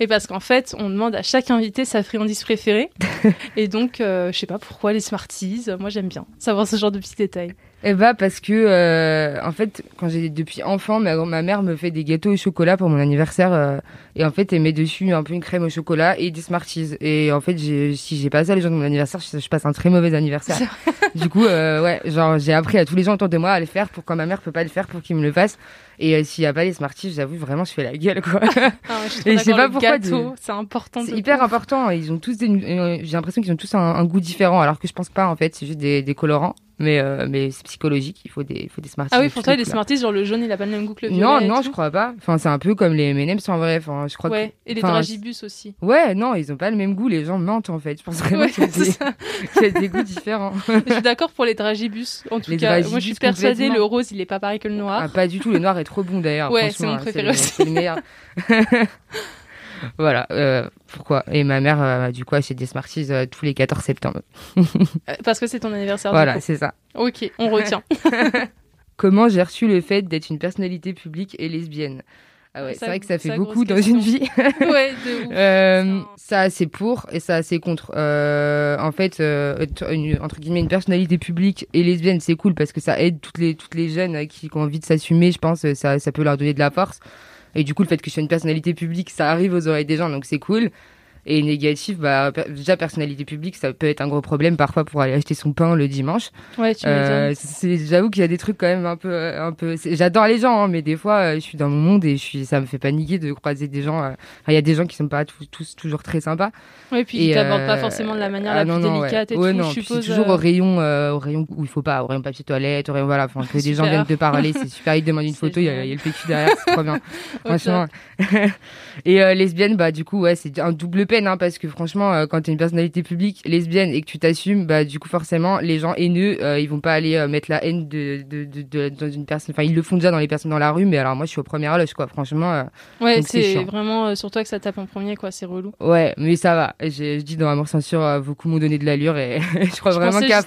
Et 0.00 0.06
parce 0.06 0.26
qu'en 0.26 0.40
fait, 0.40 0.74
on 0.78 0.90
demande 0.90 1.14
à 1.14 1.22
chaque 1.22 1.50
invité 1.50 1.84
sa 1.84 2.02
friandise 2.02 2.42
préférée. 2.42 2.90
et 3.56 3.68
donc, 3.68 4.00
euh, 4.00 4.32
je 4.32 4.38
sais 4.38 4.46
pas 4.46 4.58
pourquoi 4.58 4.92
les 4.92 5.00
Smarties. 5.00 5.66
Moi, 5.78 5.90
j'aime 5.90 6.08
bien 6.08 6.26
savoir 6.38 6.66
ce 6.66 6.76
genre 6.76 6.90
de 6.90 6.98
petits 6.98 7.16
détails. 7.16 7.54
Eh 7.84 7.92
bah 7.94 8.14
parce 8.14 8.40
que 8.40 8.52
euh, 8.54 9.38
en 9.44 9.52
fait 9.52 9.82
quand 9.98 10.08
j'ai 10.08 10.30
depuis 10.30 10.62
enfant 10.62 10.98
ma, 10.98 11.14
ma 11.14 11.42
mère 11.42 11.62
me 11.62 11.76
fait 11.76 11.90
des 11.90 12.04
gâteaux 12.04 12.32
au 12.32 12.36
chocolat 12.36 12.76
pour 12.78 12.88
mon 12.88 12.98
anniversaire 12.98 13.52
euh, 13.52 13.78
et 14.16 14.24
en 14.24 14.30
fait 14.32 14.50
elle 14.52 14.62
met 14.62 14.72
dessus 14.72 15.12
un 15.12 15.22
peu 15.22 15.34
une 15.34 15.42
crème 15.42 15.62
au 15.62 15.68
chocolat 15.68 16.18
et 16.18 16.30
des 16.30 16.40
Smarties. 16.40 16.96
Et 17.00 17.30
en 17.32 17.40
fait 17.42 17.56
si 17.58 18.16
j'ai 18.16 18.30
pas 18.30 18.44
ça 18.46 18.54
les 18.54 18.62
gens 18.62 18.70
de 18.70 18.74
mon 18.76 18.82
anniversaire 18.82 19.20
je, 19.20 19.38
je 19.38 19.48
passe 19.48 19.66
un 19.66 19.72
très 19.72 19.90
mauvais 19.90 20.14
anniversaire. 20.14 20.56
Du 21.14 21.28
coup 21.28 21.44
euh, 21.46 21.82
ouais 21.82 22.00
genre 22.06 22.38
j'ai 22.38 22.52
appris 22.54 22.76
à 22.78 22.84
tous 22.84 22.96
les 22.96 23.02
gens 23.02 23.14
autour 23.14 23.28
de 23.28 23.38
moi 23.38 23.50
à 23.52 23.60
le 23.60 23.66
faire 23.66 23.88
pour 23.90 24.04
quand 24.04 24.16
ma 24.16 24.26
mère 24.26 24.40
peut 24.40 24.52
pas 24.52 24.62
le 24.64 24.68
faire 24.68 24.86
pour 24.86 25.00
qu'ils 25.02 25.16
me 25.16 25.22
le 25.22 25.32
fassent. 25.32 25.58
Et 25.98 26.14
euh, 26.16 26.24
s'il 26.24 26.44
y 26.44 26.46
a 26.46 26.52
pas 26.54 26.64
les 26.64 26.72
Smarties 26.72 27.12
j'avoue 27.12 27.36
vraiment 27.36 27.64
je 27.64 27.72
fais 27.72 27.84
la 27.84 27.96
gueule 27.96 28.20
quoi. 28.22 28.40
Ah, 28.42 28.48
ouais, 28.48 29.08
je 29.24 29.30
Et 29.30 29.38
je 29.38 29.42
sais 29.44 29.52
pas 29.52 29.68
pourquoi 29.68 29.98
de- 29.98 30.10
c'est 30.40 30.52
important. 30.52 31.02
c'est 31.06 31.16
hyper 31.16 31.42
important 31.42 31.90
ils 31.90 32.10
ont 32.10 32.18
tous 32.18 32.36
des 32.38 32.48
euh, 32.48 32.98
j'ai 33.02 33.12
l'impression 33.12 33.42
qu'ils 33.42 33.52
ont 33.52 33.56
tous 33.56 33.74
un, 33.74 33.78
un 33.80 34.04
goût 34.04 34.20
différent 34.20 34.60
alors 34.60 34.78
que 34.80 34.88
je 34.88 34.92
pense 34.94 35.08
pas 35.10 35.28
en 35.28 35.36
fait 35.36 35.54
c'est 35.54 35.66
juste 35.66 35.78
des, 35.78 36.02
des 36.02 36.14
colorants 36.14 36.54
mais 36.78 36.98
euh, 37.00 37.26
mais 37.28 37.50
c'est 37.50 37.62
psychologique 37.64 38.20
il 38.24 38.30
faut 38.30 38.42
des 38.42 38.62
il 38.64 38.68
faut 38.68 38.80
des 38.80 38.88
Smarties 38.88 39.14
Ah 39.16 39.20
oui, 39.20 39.28
pour 39.30 39.42
toi, 39.42 39.56
les. 39.56 39.64
Smarties, 39.64 39.96
genre 39.96 40.12
le 40.12 40.24
jaune, 40.24 40.42
il 40.42 40.52
a 40.52 40.56
pas 40.56 40.66
le 40.66 40.72
même 40.72 40.86
goût 40.86 40.94
que 40.94 41.06
le 41.06 41.12
violet. 41.12 41.22
Non, 41.24 41.40
non, 41.40 41.62
je 41.62 41.70
crois 41.70 41.90
pas. 41.90 42.14
Enfin, 42.18 42.38
c'est 42.38 42.48
un 42.48 42.58
peu 42.58 42.74
comme 42.74 42.92
les 42.94 43.04
M&M's 43.10 43.48
en 43.48 43.58
vrai. 43.58 43.78
Enfin, 43.78 44.06
je 44.08 44.16
crois 44.16 44.30
Ouais, 44.30 44.54
et 44.66 44.74
les 44.74 44.80
enfin, 44.82 44.92
dragibus 44.92 45.42
aussi. 45.42 45.74
Ouais, 45.80 46.14
non, 46.14 46.34
ils 46.34 46.52
ont 46.52 46.56
pas 46.56 46.70
le 46.70 46.76
même 46.76 46.94
goût. 46.94 47.08
Les 47.08 47.24
gens 47.24 47.38
mentent 47.38 47.70
en 47.70 47.78
fait. 47.78 47.98
Je 47.98 48.04
pense 48.04 48.16
vraiment 48.16 48.42
Ouais, 48.44 48.50
qu'il 48.50 48.64
y, 48.64 48.66
a 48.66 48.70
c'est 49.54 49.70
des- 49.72 49.88
goûts 49.90 50.02
différents. 50.02 50.52
je 50.86 50.92
suis 50.92 51.02
d'accord 51.02 51.30
pour 51.32 51.44
les 51.44 51.54
dragibus. 51.54 52.24
En 52.30 52.40
tout 52.40 52.50
Les 52.50 52.56
cas, 52.56 52.80
moi, 52.82 52.98
je 52.98 53.06
suis 53.06 53.14
persuadée, 53.14 53.68
le 53.68 53.82
rose, 53.82 54.10
il 54.12 54.20
est 54.20 54.26
pas 54.26 54.40
pareil 54.40 54.58
que 54.58 54.68
le 54.68 54.74
noir. 54.74 55.00
Ah, 55.04 55.08
pas 55.08 55.26
du 55.28 55.38
tout. 55.40 55.50
Le 55.50 55.58
noir 55.58 55.78
est 55.78 55.84
trop 55.84 56.02
bon 56.02 56.20
d'ailleurs. 56.20 56.50
Ouais, 56.50 56.70
c'est 56.70 56.84
mon 56.86 56.94
hein, 56.94 56.98
préféré 56.98 57.30
aussi. 57.30 57.62
Voilà. 59.98 60.26
euh, 60.30 60.68
pourquoi? 60.86 61.24
Et 61.30 61.44
ma 61.44 61.60
mère, 61.60 61.82
euh, 61.82 62.10
du 62.10 62.24
coup, 62.24 62.34
achète 62.34 62.56
des 62.58 62.66
Smarties 62.66 63.06
euh, 63.10 63.26
tous 63.26 63.44
les 63.44 63.54
14 63.54 63.82
septembre. 63.82 64.20
Parce 65.24 65.40
que 65.40 65.46
c'est 65.46 65.60
ton 65.60 65.72
anniversaire. 65.72 66.12
Voilà, 66.12 66.40
c'est 66.40 66.56
ça. 66.56 66.74
Ok, 66.94 67.30
on 67.38 67.48
retient. 67.50 67.82
Comment 68.96 69.28
j'ai 69.28 69.42
reçu 69.42 69.68
le 69.68 69.80
fait 69.80 70.02
d'être 70.02 70.30
une 70.30 70.38
personnalité 70.38 70.92
publique 70.94 71.36
et 71.38 71.48
lesbienne? 71.48 72.02
Ah 72.58 72.64
ouais, 72.64 72.72
c'est 72.72 72.86
vrai 72.86 72.98
que 73.00 73.04
ça 73.04 73.18
fait 73.18 73.36
beaucoup 73.36 73.66
dans 73.66 73.76
une 73.82 73.98
vie. 73.98 74.20
ouais, 74.60 74.92
de 75.04 75.26
ouf. 75.26 75.30
Euh, 75.32 76.00
Ça- 76.16 76.48
c'est 76.48 76.66
pour 76.66 77.04
et 77.12 77.20
ça 77.20 77.42
c'est 77.42 77.58
contre. 77.58 77.92
Euh, 77.94 78.78
en 78.78 78.92
fait, 78.92 79.20
euh, 79.20 79.66
une- 79.90 80.18
entre 80.22 80.40
guillemets 80.40 80.60
une 80.60 80.68
personnalité 80.68 81.18
publique 81.18 81.66
et 81.74 81.82
lesbienne, 81.82 82.18
c'est 82.20 82.34
cool 82.34 82.54
parce 82.54 82.72
que 82.72 82.80
ça 82.80 82.98
aide 82.98 83.20
toutes 83.20 83.36
les 83.36 83.54
toutes 83.56 83.74
les 83.74 83.90
jeunes 83.90 84.26
qui, 84.26 84.48
qui 84.48 84.56
ont 84.56 84.62
envie 84.62 84.80
de 84.80 84.86
s'assumer. 84.86 85.32
Je 85.32 85.38
pense 85.38 85.70
ça 85.74 85.98
ça 85.98 86.12
peut 86.12 86.22
leur 86.22 86.38
donner 86.38 86.54
de 86.54 86.58
la 86.58 86.70
force. 86.70 86.98
Et 87.56 87.64
du 87.64 87.74
coup, 87.74 87.82
le 87.82 87.88
fait 87.88 87.96
que 87.96 88.10
je 88.10 88.14
sois 88.14 88.22
une 88.22 88.28
personnalité 88.28 88.74
publique, 88.74 89.08
ça 89.10 89.30
arrive 89.30 89.54
aux 89.54 89.66
oreilles 89.66 89.86
des 89.86 89.96
gens, 89.96 90.10
donc 90.10 90.26
c'est 90.26 90.38
cool. 90.38 90.70
Et 91.28 91.42
négatif, 91.42 91.98
bah 91.98 92.30
déjà 92.48 92.76
personnalité 92.76 93.24
publique, 93.24 93.56
ça 93.56 93.72
peut 93.72 93.88
être 93.88 94.00
un 94.00 94.06
gros 94.06 94.20
problème 94.20 94.56
parfois 94.56 94.84
pour 94.84 95.00
aller 95.02 95.12
acheter 95.12 95.34
son 95.34 95.52
pain 95.52 95.74
le 95.74 95.88
dimanche. 95.88 96.30
Ouais, 96.56 96.72
tu 96.72 96.86
Euh, 96.86 97.34
J'avoue 97.62 98.10
qu'il 98.10 98.20
y 98.20 98.24
a 98.24 98.28
des 98.28 98.38
trucs 98.38 98.56
quand 98.58 98.68
même 98.68 98.86
un 98.86 98.96
peu, 98.96 99.10
euh, 99.12 99.44
un 99.48 99.52
peu. 99.52 99.74
J'adore 99.84 100.26
les 100.28 100.38
gens, 100.38 100.62
hein, 100.62 100.68
mais 100.68 100.82
des 100.82 100.96
fois, 100.96 101.14
euh, 101.16 101.34
je 101.34 101.40
suis 101.40 101.58
dans 101.58 101.68
mon 101.68 101.80
monde 101.80 102.04
et 102.04 102.16
je 102.16 102.22
suis, 102.22 102.46
ça 102.46 102.60
me 102.60 102.66
fait 102.66 102.78
paniquer 102.78 103.18
de 103.18 103.32
croiser 103.32 103.66
des 103.66 103.82
gens. 103.82 104.04
euh, 104.04 104.10
Il 104.46 104.54
y 104.54 104.56
a 104.56 104.62
des 104.62 104.74
gens 104.74 104.86
qui 104.86 104.94
sont 104.94 105.08
pas 105.08 105.24
tous, 105.24 105.50
tous 105.50 105.74
toujours 105.74 106.04
très 106.04 106.20
sympas. 106.20 106.50
Ouais, 106.92 107.04
puis 107.04 107.18
et, 107.18 107.30
ils 107.30 107.34
t'abordent 107.34 107.62
euh, 107.62 107.66
pas 107.66 107.78
forcément 107.78 108.14
de 108.14 108.20
la 108.20 108.28
manière 108.28 108.52
ah 108.52 108.64
la 108.64 108.64
plus 108.64 108.80
non, 108.80 109.00
ouais. 109.00 109.00
délicate 109.00 109.32
et 109.32 109.36
Ouais, 109.36 109.50
tout, 109.50 109.58
non, 109.58 109.64
je 109.64 109.72
puis 109.72 109.82
suppose. 109.82 110.06
Toujours 110.06 110.30
euh, 110.30 110.34
au 110.34 110.36
rayon, 110.36 110.78
euh, 110.80 111.10
au 111.10 111.18
rayon 111.18 111.44
où 111.50 111.64
il 111.64 111.68
faut 111.68 111.82
pas, 111.82 112.04
au 112.04 112.06
rayon 112.06 112.22
papier 112.22 112.44
toilette, 112.44 112.88
au 112.88 112.92
rayon 112.92 113.06
voilà. 113.06 113.24
Enfin, 113.24 113.40
que 113.44 113.58
des 113.62 113.74
gens 113.74 113.82
viennent 113.82 114.06
te 114.06 114.14
parler, 114.14 114.52
c'est 114.52 114.68
super. 114.68 114.94
Ils 114.94 115.02
te 115.02 115.08
demandent 115.08 115.24
une 115.24 115.34
photo, 115.44 115.58
il 115.58 115.64
y, 115.64 115.68
a 115.68 115.84
y 115.84 115.92
le 115.92 115.98
PQ 116.00 116.28
derrière, 116.28 116.54
c'est 116.64 116.70
trop 116.72 116.84
bien. 116.84 117.00
franchement. 117.44 117.86
et 119.04 119.22
euh, 119.22 119.34
lesbienne, 119.34 119.76
bah 119.76 119.90
du 119.90 120.04
coup, 120.04 120.20
ouais, 120.20 120.36
c'est 120.36 120.58
un 120.60 120.70
double 120.72 121.06
peine, 121.16 121.26
hein, 121.26 121.36
parce 121.36 121.58
que 121.58 121.68
franchement, 121.68 122.12
euh, 122.12 122.26
quand 122.26 122.40
t'es 122.42 122.52
une 122.52 122.58
personnalité 122.58 123.02
publique 123.02 123.40
lesbienne 123.46 123.90
et 123.90 124.00
que 124.02 124.06
tu 124.06 124.18
t'assumes, 124.18 124.66
bah 124.66 124.84
du 124.84 124.98
coup, 124.98 125.08
forcément, 125.08 125.58
les 125.60 125.78
gens 125.78 125.94
haineux, 125.94 126.36
euh, 126.42 126.60
ils 126.60 126.68
vont 126.68 126.80
pas 126.80 126.92
aller 126.92 127.16
euh, 127.16 127.26
mettre 127.28 127.50
la 127.50 127.64
haine 127.64 127.88
de, 127.88 128.22
de, 128.28 128.44
de, 128.44 128.62
de- 128.62 128.88
dans 128.90 129.10
une 129.10 129.24
personne. 129.26 129.54
Enfin, 129.54 129.62
ils 129.62 129.74
le 129.74 129.82
font 129.82 129.96
déjà 129.96 130.10
dans 130.10 130.18
les 130.18 130.28
personnes 130.28 130.50
dans 130.50 130.58
la 130.58 130.72
rue, 130.72 130.84
mais 130.84 130.98
alors 130.98 131.16
moi, 131.16 131.24
je 131.26 131.30
suis 131.30 131.40
au 131.40 131.44
premier 131.44 131.68
loge, 131.68 131.94
quoi. 131.94 132.06
Franchement, 132.06 132.52
euh, 132.52 132.64
Ouais, 133.00 133.22
c'est 133.22 133.64
vraiment 133.64 134.14
sur 134.14 134.30
toi 134.30 134.42
que 134.42 134.48
ça 134.48 134.60
tape 134.60 134.78
en 134.78 134.86
premier, 134.86 135.16
quoi. 135.16 135.30
C'est 135.30 135.46
relou. 135.46 135.72
ouais, 135.80 136.12
mais 136.18 136.36
ça 136.36 136.54
va. 136.54 136.74
Je 136.80 137.20
dis 137.20 137.36
dans 137.36 137.48
Amour 137.48 137.68
Censure, 137.68 138.20
beaucoup 138.24 138.48
m'ont 138.48 138.58
donné 138.58 138.78
de 138.78 138.84
l'allure 138.84 139.16
et 139.16 139.40
je 139.62 139.76
crois 139.80 139.92
Je 139.92 139.96
vraiment 139.96 140.20
qu'à 140.20 140.40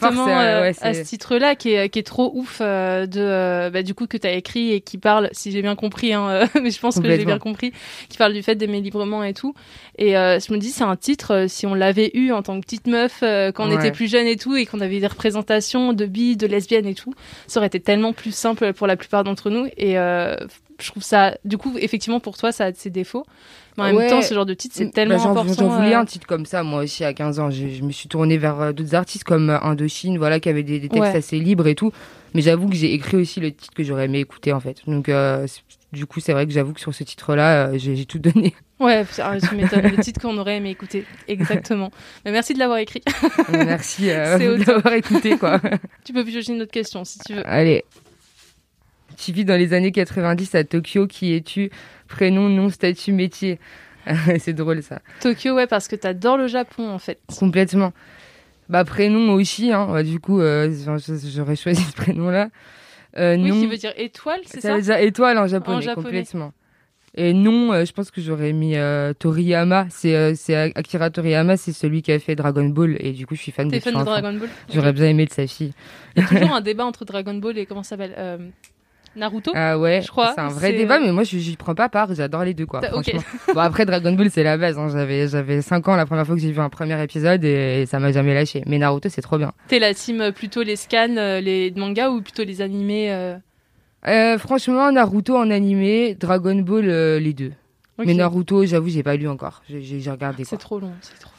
ouais, 0.61 0.73
à 0.81 0.93
ce 0.93 1.01
titre-là 1.03 1.55
qui 1.55 1.73
est, 1.73 1.89
qui 1.89 1.99
est 1.99 2.03
trop 2.03 2.31
ouf 2.35 2.61
de 2.61 3.69
bah, 3.69 3.83
du 3.83 3.93
coup 3.93 4.07
que 4.07 4.17
tu 4.17 4.27
as 4.27 4.33
écrit 4.33 4.71
et 4.73 4.81
qui 4.81 4.97
parle, 4.97 5.29
si 5.31 5.51
j'ai 5.51 5.61
bien 5.61 5.75
compris, 5.75 6.13
hein, 6.13 6.47
mais 6.61 6.69
je 6.71 6.79
pense 6.79 6.99
que 6.99 7.07
j'ai 7.07 7.25
bien 7.25 7.39
compris, 7.39 7.71
qui 8.09 8.17
parle 8.17 8.33
du 8.33 8.43
fait 8.43 8.55
d'aimer 8.55 8.81
librement 8.81 9.23
et 9.23 9.33
tout. 9.33 9.53
Et 9.97 10.11
je 10.11 10.53
me 10.53 10.57
dis 10.59 10.69
c'est 10.69 10.83
un 10.83 10.95
titre 10.95 11.33
euh, 11.33 11.47
si 11.47 11.65
on 11.65 11.73
l'avait 11.73 12.11
eu 12.13 12.31
en 12.31 12.41
tant 12.43 12.55
que 12.59 12.65
petite 12.65 12.87
meuf 12.87 13.19
euh, 13.23 13.51
quand 13.51 13.65
on 13.65 13.69
Ouais. 13.69 13.75
était 13.75 13.91
plus 13.91 14.07
jeune 14.09 14.27
et 14.27 14.35
tout 14.37 14.55
et 14.55 14.65
qu'on 14.65 14.79
avait 14.81 14.99
des 14.99 15.07
représentations 15.07 15.93
de 15.93 16.05
bi, 16.05 16.37
de 16.37 16.47
lesbiennes 16.47 16.85
et 16.85 16.95
tout, 16.95 17.13
ça 17.47 17.59
aurait 17.59 17.67
été 17.67 17.79
tellement 17.79 18.13
plus 18.13 18.33
simple 18.33 18.73
pour 18.73 18.87
la 18.87 18.95
plupart 18.97 19.23
d'entre 19.23 19.49
nous. 19.49 19.67
Et 19.77 19.97
euh, 19.97 20.35
je 20.79 20.91
trouve 20.91 21.03
ça, 21.03 21.37
du 21.45 21.57
coup, 21.57 21.73
effectivement 21.79 22.19
pour 22.19 22.37
toi 22.37 22.51
ça 22.51 22.65
a 22.65 22.73
ses 22.73 22.89
défauts, 22.89 23.25
mais 23.77 23.83
en 23.83 23.87
même 23.87 23.95
Ouais. 23.97 24.09
temps 24.09 24.21
ce 24.21 24.33
genre 24.33 24.45
de 24.45 24.53
titre 24.53 24.75
c'est 24.77 24.85
Bah, 24.85 24.91
tellement 24.93 25.17
j'en- 25.17 25.31
important. 25.31 25.53
J'en 25.57 25.67
voulais 25.69 25.93
un 25.93 26.05
titre 26.05 26.25
comme 26.27 26.45
ça, 26.45 26.63
moi 26.63 26.83
aussi, 26.83 27.03
à 27.03 27.13
15 27.13 27.39
ans. 27.39 27.49
Je, 27.51 27.67
je 27.67 27.83
me 27.83 27.91
suis 27.91 28.07
tournée 28.07 28.37
vers 28.37 28.73
d'autres 28.73 28.95
artistes 28.95 29.23
comme 29.23 29.49
Indochine, 29.61 30.17
voilà, 30.17 30.39
qui 30.39 30.49
avaient 30.49 30.63
des, 30.63 30.79
des 30.79 30.87
textes 30.89 31.01
Ouais. 31.11 31.17
assez 31.17 31.39
libres 31.39 31.67
et 31.67 31.75
tout. 31.75 31.91
Mais 32.33 32.41
j'avoue 32.41 32.69
que 32.69 32.75
j'ai 32.75 32.93
écrit 32.93 33.17
aussi 33.17 33.39
le 33.39 33.51
titre 33.51 33.73
que 33.73 33.83
j'aurais 33.83 34.05
aimé 34.05 34.19
écouter, 34.19 34.53
en 34.53 34.59
fait. 34.59 34.77
Donc, 34.87 35.09
euh, 35.09 35.47
du 35.91 36.05
coup, 36.05 36.19
c'est 36.19 36.33
vrai 36.33 36.45
que 36.45 36.53
j'avoue 36.53 36.73
que 36.73 36.79
sur 36.79 36.93
ce 36.93 37.03
titre-là, 37.03 37.69
euh, 37.69 37.77
j'ai 37.77 38.05
tout 38.05 38.19
donné. 38.19 38.53
Ouais, 38.79 39.05
tu 39.05 39.55
m'étonnes, 39.55 39.91
le 39.91 40.01
titre 40.01 40.21
qu'on 40.21 40.37
aurait 40.37 40.55
aimé 40.55 40.69
écouter. 40.69 41.03
Exactement. 41.27 41.91
Mais 42.23 42.31
merci 42.31 42.53
de 42.53 42.59
l'avoir 42.59 42.77
écrit. 42.77 43.01
Merci 43.51 44.09
euh, 44.09 44.37
au 44.37 44.55
vous 44.55 44.63
top. 44.63 44.75
d'avoir 44.75 44.93
écouté, 44.93 45.37
quoi. 45.37 45.59
Tu 46.05 46.13
peux 46.13 46.23
piocher 46.23 46.53
une 46.53 46.61
autre 46.61 46.71
question 46.71 47.03
si 47.03 47.19
tu 47.19 47.33
veux. 47.33 47.45
Allez. 47.45 47.83
Tu 49.17 49.33
vis 49.33 49.43
dans 49.43 49.57
les 49.57 49.73
années 49.73 49.91
90 49.91 50.55
à 50.55 50.63
Tokyo. 50.63 51.07
Qui 51.07 51.35
es-tu? 51.35 51.71
Prénom, 52.07 52.47
nom, 52.47 52.69
statut, 52.69 53.11
métier. 53.11 53.59
c'est 54.39 54.53
drôle, 54.53 54.81
ça. 54.81 55.01
Tokyo, 55.19 55.55
ouais, 55.55 55.67
parce 55.67 55.89
que 55.89 55.97
t'adores 55.97 56.37
le 56.37 56.47
Japon 56.47 56.89
en 56.89 56.99
fait. 56.99 57.19
Complètement. 57.37 57.91
Bah, 58.69 58.85
prénom 58.85 59.33
aussi, 59.33 59.73
hein. 59.73 59.87
Bah, 59.91 60.03
du 60.03 60.21
coup, 60.21 60.39
euh, 60.39 60.71
j'aurais 61.25 61.57
choisi 61.57 61.81
ce 61.81 61.95
prénom-là. 61.97 62.47
Euh, 63.17 63.37
Oui, 63.37 63.51
qui 63.51 63.67
veut 63.67 63.77
dire 63.77 63.93
étoile, 63.97 64.41
c'est 64.45 64.61
Ça 64.61 64.69
ça 64.69 64.75
veut 64.75 64.81
dire 64.81 64.97
étoile 64.97 65.37
en 65.37 65.47
japonais, 65.47 65.77
En 65.77 65.81
japonais. 65.81 66.05
complètement. 66.05 66.53
Et 67.15 67.33
non, 67.33 67.73
euh, 67.73 67.85
je 67.85 67.91
pense 67.91 68.11
que 68.11 68.21
j'aurais 68.21 68.53
mis 68.53 68.75
euh, 68.77 69.13
Toriyama. 69.13 69.87
C'est 69.89 70.15
euh, 70.15 70.69
Akira 70.75 71.09
Toriyama, 71.09 71.57
c'est 71.57 71.71
celui 71.73 72.03
qui 72.03 72.11
a 72.11 72.19
fait 72.19 72.35
Dragon 72.35 72.65
Ball. 72.65 72.97
Et 72.99 73.13
du 73.13 73.25
coup, 73.25 73.35
je 73.35 73.41
suis 73.41 73.51
fan 73.51 73.67
depuis 73.67 73.81
fan 73.81 73.97
de. 73.99 74.03
Dragon 74.03 74.33
Ball 74.33 74.49
J'aurais 74.71 74.93
bien 74.93 75.05
aimé 75.07 75.25
de 75.25 75.31
sa 75.33 75.47
fille. 75.47 75.73
Il 76.15 76.21
y 76.21 76.25
a 76.25 76.27
toujours 76.27 76.51
un 76.53 76.61
débat 76.61 76.85
entre 76.85 77.05
Dragon 77.05 77.33
Ball 77.33 77.57
et 77.57 77.65
comment 77.65 77.81
ça 77.81 77.89
s'appelle 77.91 78.13
euh, 78.17 78.37
Naruto 79.15 79.51
Ah 79.55 79.77
ouais, 79.77 80.01
Je 80.01 80.07
crois, 80.07 80.33
c'est 80.35 80.41
un 80.41 80.47
vrai 80.49 80.73
débat, 80.73 80.99
mais 80.99 81.11
moi 81.11 81.23
je 81.23 81.37
j'y 81.37 81.55
prends 81.55 81.75
pas 81.75 81.89
part, 81.89 82.13
j'adore 82.13 82.43
les 82.43 82.53
deux 82.53 82.65
quoi, 82.65 82.81
bon 82.81 83.59
après 83.59 83.85
Dragon 83.85 84.11
Ball 84.13 84.29
c'est 84.29 84.43
la 84.43 84.57
base, 84.57 84.77
hein. 84.77 84.89
j'avais 84.91 85.27
j'avais 85.27 85.61
5 85.61 85.87
ans 85.87 85.95
la 85.95 86.05
première 86.05 86.25
fois 86.25 86.35
que 86.35 86.41
j'ai 86.41 86.51
vu 86.51 86.59
un 86.59 86.69
premier 86.69 87.01
épisode 87.03 87.43
et 87.43 87.85
ça 87.85 87.99
m'a 87.99 88.11
jamais 88.11 88.33
lâché. 88.33 88.63
Mais 88.67 88.77
Naruto 88.77 89.09
c'est 89.09 89.21
trop 89.21 89.37
bien. 89.37 89.51
T'es 89.67 89.79
la 89.79 89.93
team 89.93 90.21
euh, 90.21 90.31
plutôt 90.31 90.61
les 90.63 90.75
scans, 90.75 91.17
euh, 91.17 91.39
les 91.41 91.71
mangas 91.75 92.09
ou 92.09 92.21
plutôt 92.21 92.43
les 92.43 92.61
animés 92.61 93.11
euh 93.11 93.35
Euh, 94.07 94.37
franchement 94.37 94.91
Naruto 94.91 95.35
en 95.35 95.49
animé, 95.51 96.15
Dragon 96.15 96.55
Ball 96.55 96.85
euh, 96.87 97.19
les 97.19 97.33
deux. 97.33 97.51
Mais 98.05 98.13
Naruto 98.13 98.65
j'avoue 98.65 98.89
j'ai 98.89 99.03
pas 99.03 99.15
lu 99.15 99.27
encore, 99.27 99.61
j'ai 99.69 99.81
j'ai 99.81 99.99
j'ai 99.99 100.11
regardé 100.11 100.43
C'est 100.43 100.57
trop 100.57 100.79
long, 100.79 100.91
c'est 101.01 101.19
trop. 101.19 101.31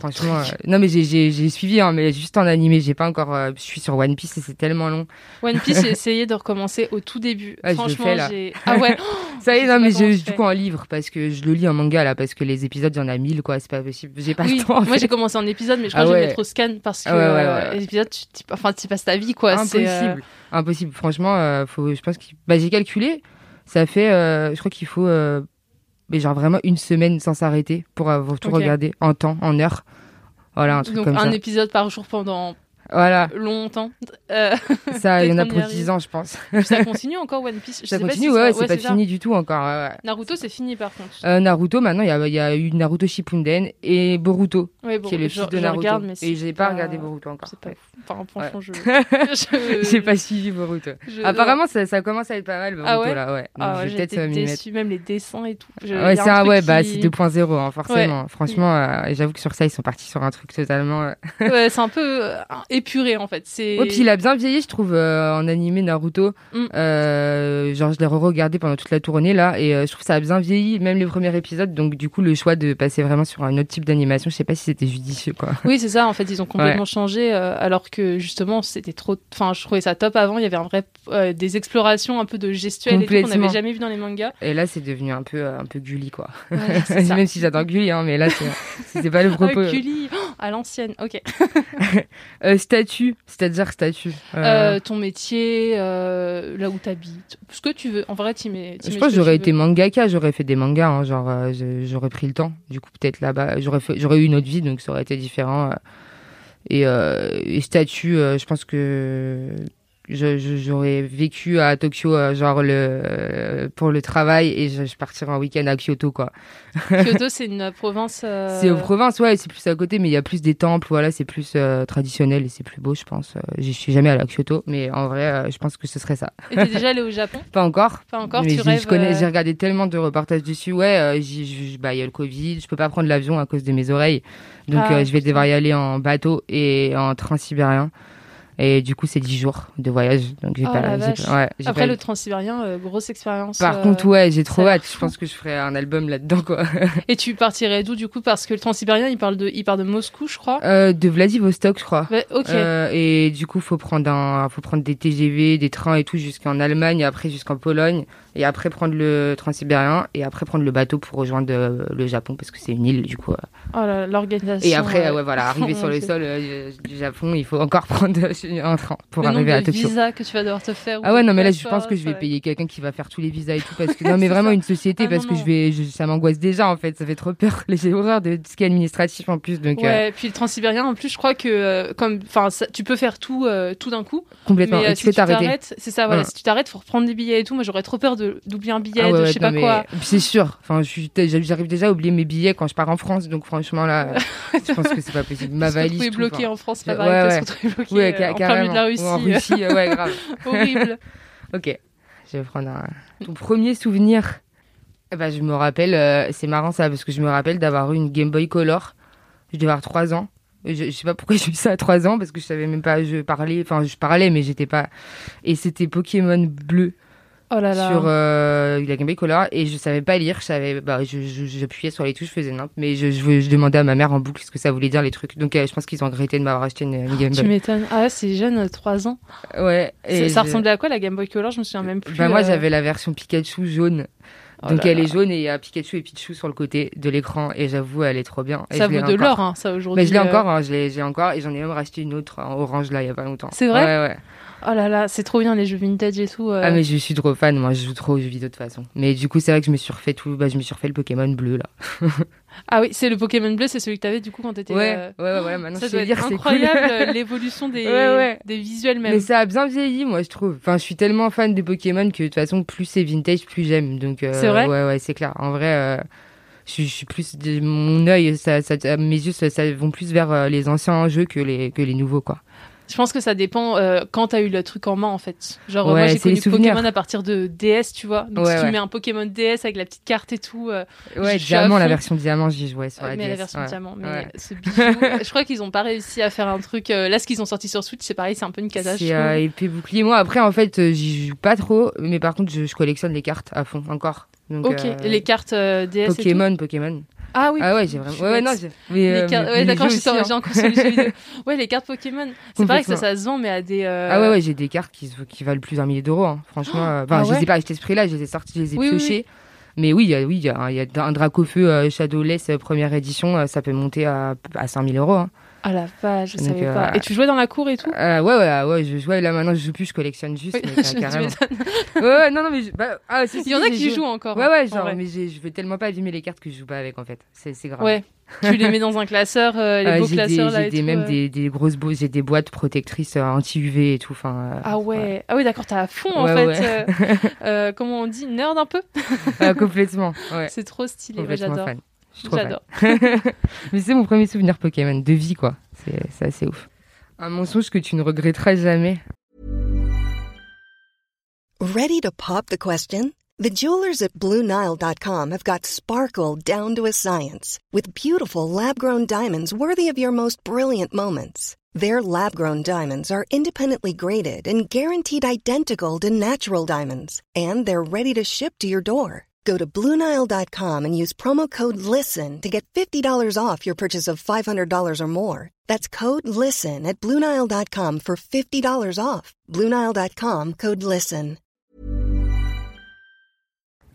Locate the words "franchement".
0.00-0.38, 7.74-8.14, 20.92-21.64, 48.50-48.60, 58.28-58.74, 193.44-193.86, 306.50-306.84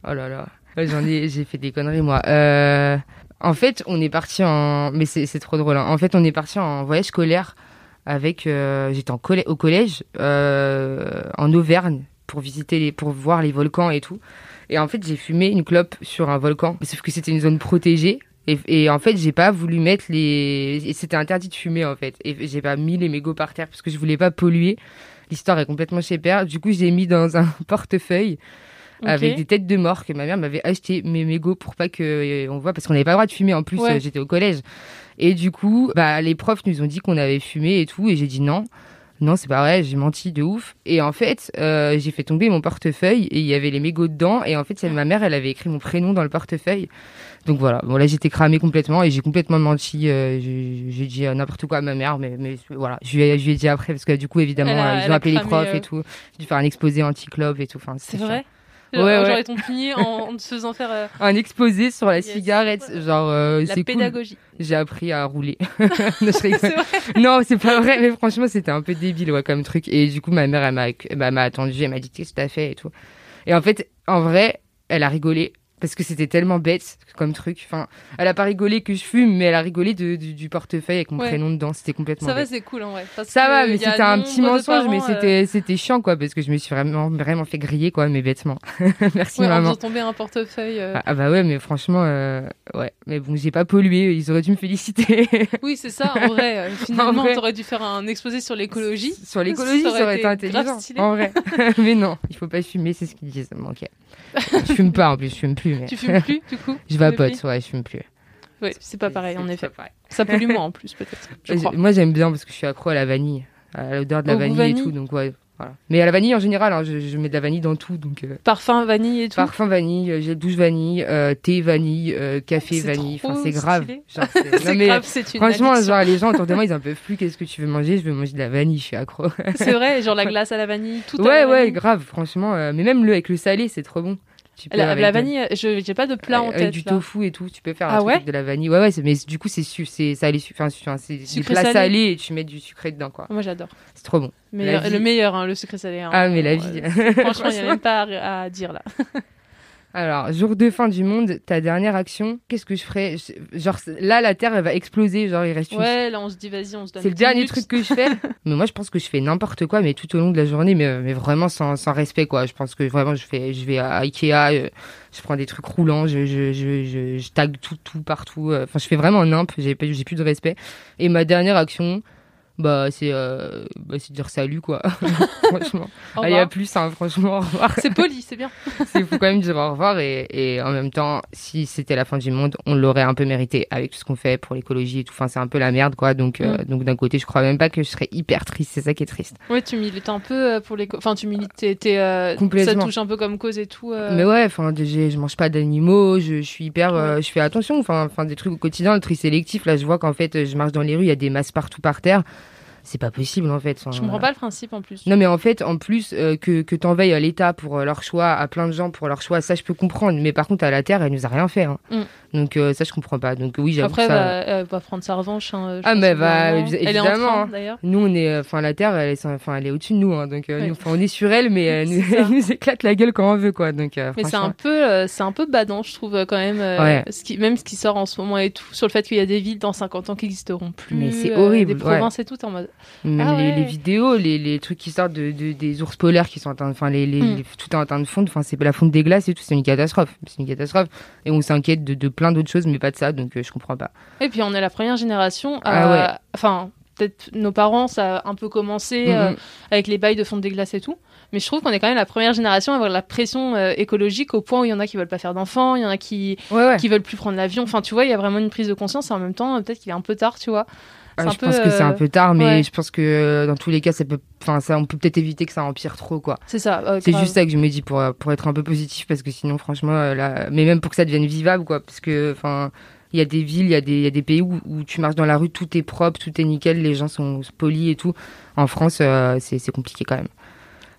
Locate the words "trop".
5.39-5.55, 133.83-134.01, 144.03-144.19, 265.95-266.19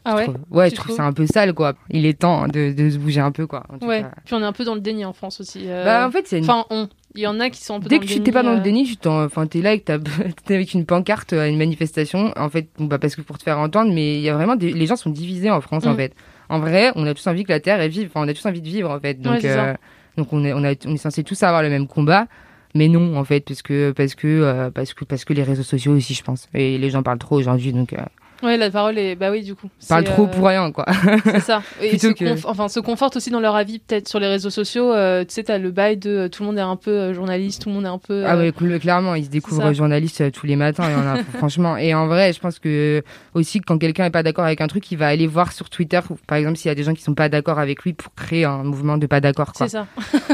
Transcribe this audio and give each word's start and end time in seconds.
Ah 0.04 0.14
ouais? 0.14 0.26
Je 0.26 0.30
trouve- 0.30 0.44
ouais, 0.56 0.70
je 0.70 0.74
trouve 0.76 0.94
ça 0.94 1.02
un 1.02 1.12
peu 1.12 1.26
sale, 1.26 1.54
quoi. 1.54 1.72
Il 1.90 2.06
est 2.06 2.16
temps 2.20 2.46
de, 2.46 2.72
de 2.72 2.88
se 2.88 2.98
bouger 2.98 3.18
un 3.20 3.32
peu, 3.32 3.48
quoi. 3.48 3.64
en 3.68 3.78
tout 3.78 3.86
Ouais. 3.88 4.02
cas. 4.02 4.12
Puis 4.24 4.32
on 4.36 4.40
est 4.42 4.44
un 4.44 4.52
peu 4.52 4.64
dans 4.64 4.76
le 4.76 4.80
déni 4.80 5.04
en 5.04 5.12
France 5.12 5.40
aussi. 5.40 5.64
euh, 5.66 5.84
Bah, 5.84 6.06
en 6.06 6.10
fait, 6.12 6.28
c'est 6.28 6.38
une... 6.38 6.44
Enfin, 6.44 6.64
on. 6.70 6.88
Il 7.16 7.20
y 7.22 7.26
en 7.28 7.38
a 7.38 7.48
qui 7.50 7.62
sont 7.62 7.74
un 7.76 7.80
peu 7.80 7.88
Dès 7.88 8.00
que 8.00 8.06
tu 8.06 8.20
t'es 8.22 8.32
pas 8.32 8.42
dans 8.42 8.52
le 8.52 8.58
euh, 8.58 8.62
déni, 8.62 8.84
tu 8.84 8.96
t'en, 8.96 9.22
enfin, 9.24 9.46
t'es 9.46 9.60
là 9.62 9.70
avec 9.70 9.84
ta, 9.84 9.98
t'es 10.46 10.54
avec 10.54 10.74
une 10.74 10.84
pancarte 10.84 11.32
à 11.32 11.46
une 11.46 11.56
manifestation. 11.58 12.32
En 12.36 12.48
fait, 12.48 12.68
bah, 12.78 12.98
parce 12.98 13.14
que 13.14 13.20
pour 13.22 13.38
te 13.38 13.44
faire 13.44 13.58
entendre, 13.58 13.92
mais 13.92 14.16
il 14.16 14.22
y 14.22 14.28
a 14.28 14.34
vraiment 14.34 14.56
des, 14.56 14.72
les 14.72 14.86
gens 14.86 14.96
sont 14.96 15.10
divisés 15.10 15.50
en 15.50 15.60
France, 15.60 15.86
en 15.86 15.92
Mm. 15.92 15.96
fait. 15.96 16.12
En 16.48 16.58
vrai, 16.58 16.90
on 16.96 17.06
a 17.06 17.14
tous 17.14 17.26
envie 17.28 17.44
que 17.44 17.52
la 17.52 17.60
terre 17.60 17.80
elle 17.80 17.90
vive. 17.90 18.08
Enfin, 18.12 18.24
on 18.26 18.28
a 18.28 18.34
tous 18.34 18.44
envie 18.46 18.60
de 18.60 18.68
vivre, 18.68 18.90
en 18.90 18.98
fait. 18.98 19.20
Donc, 19.20 19.34
Ouais, 19.42 19.46
euh, 19.48 19.74
donc 20.16 20.32
on 20.32 20.44
est, 20.44 20.52
on 20.52 20.64
a, 20.64 20.74
on 20.86 20.94
est 20.94 20.98
censé 20.98 21.22
tous 21.22 21.40
avoir 21.44 21.62
le 21.62 21.70
même 21.70 21.86
combat. 21.86 22.26
Mais 22.74 22.88
non, 22.88 23.16
en 23.16 23.24
fait, 23.24 23.40
parce 23.40 23.62
que, 23.62 23.92
parce 23.92 24.16
que, 24.16 24.26
euh, 24.26 24.70
parce 24.70 24.92
que, 24.94 25.04
parce 25.04 25.24
que 25.24 25.32
les 25.32 25.44
réseaux 25.44 25.62
sociaux 25.62 25.92
aussi, 25.92 26.14
je 26.14 26.24
pense. 26.24 26.48
Et 26.54 26.76
les 26.78 26.90
gens 26.90 27.04
parlent 27.04 27.18
trop 27.18 27.36
aujourd'hui, 27.36 27.72
donc, 27.72 27.92
euh, 27.92 27.98
Ouais, 28.42 28.56
la 28.56 28.70
parole 28.70 28.98
est. 28.98 29.14
Bah 29.14 29.30
oui, 29.30 29.42
du 29.42 29.54
coup. 29.54 29.68
C'est, 29.78 30.02
trop 30.02 30.24
euh, 30.24 30.26
pour 30.26 30.46
rien, 30.46 30.70
quoi. 30.72 30.84
C'est 31.24 31.40
ça. 31.40 31.62
Et 31.80 31.90
Plutôt 31.90 32.08
se, 32.08 32.12
que- 32.12 32.24
conf- 32.24 32.44
enfin, 32.46 32.68
se 32.68 32.80
confortent 32.80 33.16
aussi 33.16 33.30
dans 33.30 33.40
leur 33.40 33.54
avis, 33.56 33.78
peut-être 33.78 34.08
sur 34.08 34.18
les 34.20 34.26
réseaux 34.26 34.50
sociaux. 34.50 34.92
euh, 34.92 35.24
tu 35.24 35.32
sais, 35.32 35.44
t'as 35.44 35.58
le 35.58 35.70
bail 35.70 35.96
de 35.96 36.10
euh, 36.10 36.28
tout 36.28 36.42
le 36.42 36.48
monde 36.48 36.58
est 36.58 36.62
un 36.62 36.76
peu 36.76 36.90
euh, 36.90 37.14
journaliste, 37.14 37.62
tout 37.62 37.68
le 37.70 37.74
monde 37.76 37.84
est 37.84 37.88
un 37.88 37.98
peu. 37.98 38.24
Ah 38.26 38.34
euh, 38.34 38.38
ouais, 38.40 38.50
cl- 38.50 38.78
clairement, 38.80 39.14
ils 39.14 39.24
se 39.24 39.30
découvrent 39.30 39.64
euh, 39.66 40.30
tous 40.30 40.46
les 40.46 40.56
matins, 40.56 40.90
y 40.90 40.94
en 40.94 41.06
a, 41.06 41.24
franchement. 41.38 41.76
Et 41.76 41.94
en 41.94 42.06
vrai, 42.06 42.32
je 42.32 42.40
pense 42.40 42.58
que 42.58 43.02
aussi 43.34 43.60
quand 43.60 43.78
quelqu'un 43.78 44.06
est 44.06 44.10
pas 44.10 44.22
d'accord 44.22 44.44
avec 44.44 44.60
un 44.60 44.66
truc, 44.66 44.90
il 44.90 44.98
va 44.98 45.06
aller 45.08 45.26
voir 45.26 45.52
sur 45.52 45.70
Twitter, 45.70 46.00
par 46.26 46.36
exemple, 46.38 46.56
s'il 46.56 46.68
y 46.68 46.72
a 46.72 46.74
des 46.74 46.82
gens 46.82 46.92
qui 46.94 47.02
sont 47.02 47.14
pas 47.14 47.28
d'accord 47.28 47.58
avec 47.58 47.82
lui 47.82 47.94
pour 47.94 48.12
créer 48.14 48.44
un 48.44 48.62
mouvement 48.64 48.98
de 48.98 49.06
pas 49.06 49.20
d'accord, 49.20 49.52
quoi. 49.52 49.68
C'est 49.68 49.78
ça. 49.78 49.86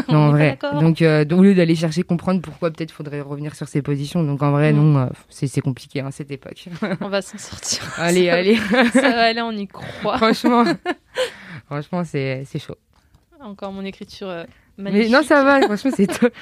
Non, 0.09 0.19
en 0.19 0.29
On 0.29 0.31
vrai. 0.31 0.59
Donc, 0.81 1.03
euh, 1.03 1.25
au 1.31 1.43
lieu 1.43 1.55
d'aller 1.55 1.75
chercher 1.77 2.03
comprendre 2.03 2.41
pourquoi 2.41 2.71
peut-être 2.71 2.91
faudrait 2.93 3.21
revenir 3.21 3.55
sur 3.55 3.69
ses 3.69 3.83
positions, 3.83 4.23
donc 4.25 4.43
en 4.43 4.51
vrai, 4.53 4.73
Mm. 4.73 4.77
non, 4.77 4.99
euh, 5.01 5.07
c'est 5.29 5.47
c'est 5.47 5.61
compliqué, 5.61 6.01
hein, 6.01 6.11
cette 6.11 6.31
époque. 6.31 6.67
On 7.01 7.09
va 7.09 7.23
s'en 7.23 7.39
sortir. 7.39 7.83
Allez, 7.97 8.27
Ça- 8.27 8.35
allez. 8.35 8.57
Ça 8.93 9.11
va 9.11 9.23
aller, 9.25 9.43
on 9.43 9.53
y 9.53 9.67
croit. 9.67 10.17
franchement, 10.19 10.65
franchement, 11.67 12.03
c'est 12.05 12.45
chaud. 12.59 12.77
Encore 13.41 13.73
mon 13.73 13.85
écriture 13.85 14.29
euh, 14.29 14.45
Mais 14.79 14.91
magnifique. 14.91 15.13
non, 15.13 15.23
ça 15.23 15.43
va, 15.45 15.61
franchement, 15.63 15.91
c'est 15.95 16.07
top. 16.07 16.33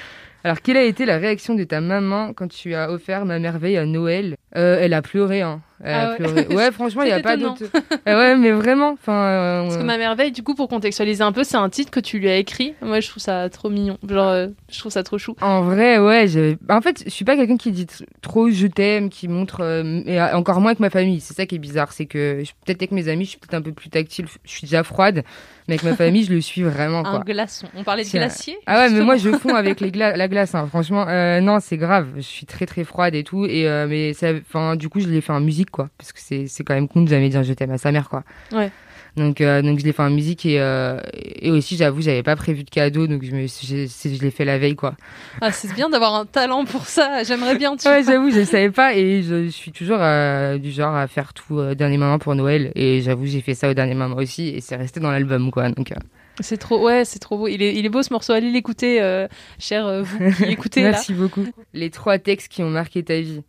Alors, 0.43 0.61
quelle 0.61 0.77
a 0.77 0.83
été 0.83 1.05
la 1.05 1.17
réaction 1.17 1.53
de 1.55 1.63
ta 1.63 1.81
maman 1.81 2.33
quand 2.33 2.47
tu 2.47 2.73
as 2.75 2.91
offert 2.91 3.25
ma 3.25 3.39
merveille 3.39 3.77
à 3.77 3.85
Noël? 3.85 4.35
Euh, 4.55 4.77
Elle 4.79 4.93
a 4.93 5.01
pleuré, 5.01 5.41
hein. 5.41 5.61
Elle 5.83 5.95
Ah 5.95 6.15
ouais. 6.53 6.71
franchement, 6.71 7.03
il 7.03 7.07
n'y 7.07 7.11
a 7.11 7.19
pas 7.21 7.37
d'autre. 7.37 7.63
Ah 8.05 8.17
ouais, 8.17 8.35
mais 8.35 8.51
vraiment, 8.51 8.91
enfin. 8.93 9.13
euh, 9.13 9.63
Parce 9.63 9.77
que 9.77 9.83
Ma 9.83 9.97
merveille, 9.97 10.31
du 10.31 10.43
coup, 10.43 10.55
pour 10.55 10.67
contextualiser 10.67 11.23
un 11.23 11.31
peu, 11.31 11.43
c'est 11.43 11.57
un 11.57 11.69
titre 11.69 11.91
que 11.91 11.99
tu 11.99 12.19
lui 12.19 12.29
as 12.29 12.37
écrit. 12.37 12.73
Moi, 12.81 12.99
je 12.99 13.09
trouve 13.09 13.21
ça 13.23 13.49
trop 13.49 13.69
mignon. 13.69 13.97
Genre, 14.07 14.27
euh, 14.27 14.47
je 14.71 14.79
trouve 14.79 14.91
ça 14.91 15.03
trop 15.03 15.17
chou. 15.17 15.35
En 15.41 15.61
vrai, 15.61 15.97
ouais. 15.97 16.25
En 16.69 16.81
fait, 16.81 17.03
je 17.05 17.09
suis 17.09 17.25
pas 17.25 17.35
quelqu'un 17.35 17.57
qui 17.57 17.71
dit 17.71 17.87
trop 18.21 18.49
je 18.49 18.67
t'aime, 18.67 19.09
qui 19.09 19.27
montre, 19.27 19.61
euh, 19.61 20.01
et 20.05 20.19
euh, 20.21 20.35
encore 20.35 20.59
moins 20.59 20.71
avec 20.71 20.79
ma 20.79 20.89
famille. 20.89 21.19
C'est 21.21 21.33
ça 21.33 21.45
qui 21.45 21.55
est 21.55 21.59
bizarre, 21.59 21.91
c'est 21.93 22.05
que 22.05 22.43
peut-être 22.65 22.81
avec 22.81 22.91
mes 22.91 23.07
amis, 23.07 23.25
je 23.25 23.29
suis 23.31 23.39
peut-être 23.39 23.53
un 23.55 23.61
peu 23.61 23.71
plus 23.71 23.89
tactile. 23.89 24.25
Je 24.43 24.49
suis 24.49 24.61
déjà 24.63 24.83
froide, 24.83 25.23
mais 25.67 25.75
avec 25.75 25.83
ma 25.83 25.95
famille, 25.95 26.23
je 26.25 26.33
le 26.33 26.41
suis 26.41 26.63
vraiment. 26.63 26.99
Un 27.05 27.11
Quoi. 27.17 27.19
glaçon. 27.25 27.67
On 27.75 27.83
parlait 27.83 28.03
de 28.03 28.09
glacier. 28.09 28.57
Ah 28.65 28.79
ouais, 28.79 28.89
mais 28.89 29.01
moi 29.01 29.15
je 29.17 29.29
fonds 29.31 29.55
avec 29.55 29.79
les 29.81 29.91
gla- 29.91 30.15
la 30.15 30.27
glace. 30.27 30.55
hein. 30.55 30.67
Franchement, 30.67 31.05
euh, 31.07 31.39
non, 31.41 31.59
c'est 31.61 31.77
grave. 31.77 32.07
Je 32.17 32.21
suis 32.21 32.45
très 32.45 32.65
très 32.65 32.83
froide 32.83 33.15
et 33.15 33.23
tout. 33.23 33.45
Et 33.45 33.67
euh, 33.67 33.87
mais 33.87 34.13
ça, 34.13 34.27
enfin, 34.47 34.75
du 34.75 34.89
coup, 34.89 34.99
je 34.99 35.07
l'ai 35.07 35.21
fait 35.21 35.31
en 35.33 35.39
musique, 35.39 35.68
quoi, 35.69 35.89
parce 35.97 36.11
que 36.11 36.19
c'est 36.21 36.47
c'est 36.47 36.63
quand 36.63 36.73
même 36.75 36.87
con 36.87 37.01
de 37.01 37.07
jamais 37.09 37.29
dire 37.29 37.43
je 37.43 37.53
t'aime 37.53 37.71
à 37.71 37.77
sa 37.77 37.91
mère, 37.91 38.09
quoi. 38.09 38.23
Ouais. 38.51 38.71
Donc 39.17 39.41
euh, 39.41 39.63
donc 39.63 39.79
je 39.79 39.85
l'ai 39.85 39.91
fait 39.91 40.03
en 40.03 40.11
musique 40.11 40.45
et 40.45 40.61
euh, 40.61 40.99
et 41.13 41.49
aussi 41.49 41.75
j'avoue 41.75 41.99
j'avais 41.99 42.21
pas 42.21 42.35
prévu 42.35 42.63
de 42.63 42.69
cadeau 42.69 43.07
donc 43.07 43.23
je 43.25 43.31
me 43.31 43.47
je 43.47 44.21
l'ai 44.23 44.29
fait 44.31 44.45
la 44.45 44.59
veille 44.59 44.75
quoi. 44.75 44.95
Ah, 45.41 45.51
c'est 45.51 45.73
bien 45.73 45.89
d'avoir 45.89 46.13
un 46.13 46.25
talent 46.27 46.63
pour 46.63 46.85
ça. 46.85 47.23
J'aimerais 47.23 47.57
bien, 47.57 47.75
tu 47.75 47.87
Ouais 47.89 48.03
j'avoue 48.05 48.29
je 48.29 48.43
savais 48.45 48.69
pas 48.69 48.93
et 48.93 49.23
je, 49.23 49.45
je 49.45 49.49
suis 49.49 49.71
toujours 49.71 49.97
euh, 49.99 50.59
du 50.59 50.69
genre 50.71 50.95
à 50.95 51.07
faire 51.07 51.33
tout 51.33 51.55
au 51.55 51.73
dernier 51.73 51.97
moment 51.97 52.19
pour 52.19 52.35
Noël 52.35 52.71
et 52.75 53.01
j'avoue 53.01 53.25
j'ai 53.25 53.41
fait 53.41 53.55
ça 53.55 53.67
au 53.69 53.73
dernier 53.73 53.95
moment 53.95 54.15
aussi 54.15 54.49
et 54.49 54.61
c'est 54.61 54.75
resté 54.75 54.99
dans 54.99 55.11
l'album 55.11 55.49
quoi 55.49 55.69
donc. 55.69 55.91
euh, 55.91 55.95
C'est 56.39 56.57
trop, 56.57 56.85
ouais, 56.85 57.03
c'est 57.03 57.19
trop 57.19 57.37
beau. 57.37 57.47
Il 57.47 57.63
est, 57.63 57.75
il 57.75 57.85
est 57.85 57.89
beau 57.89 58.03
ce 58.03 58.13
morceau. 58.13 58.33
Allez 58.33 58.51
l'écouter, 58.51 59.01
euh, 59.01 59.27
cher 59.57 59.87
euh, 59.87 60.03
vous 60.03 60.31
qui 60.33 60.43
écoutez 60.51 60.83
là. 60.83 60.91
Merci 60.91 61.13
beaucoup. 61.13 61.45
Les 61.73 61.89
trois 61.89 62.19
textes 62.19 62.47
qui 62.49 62.61
ont 62.63 62.69
marqué 62.69 63.03
ta 63.03 63.19
vie. 63.19 63.41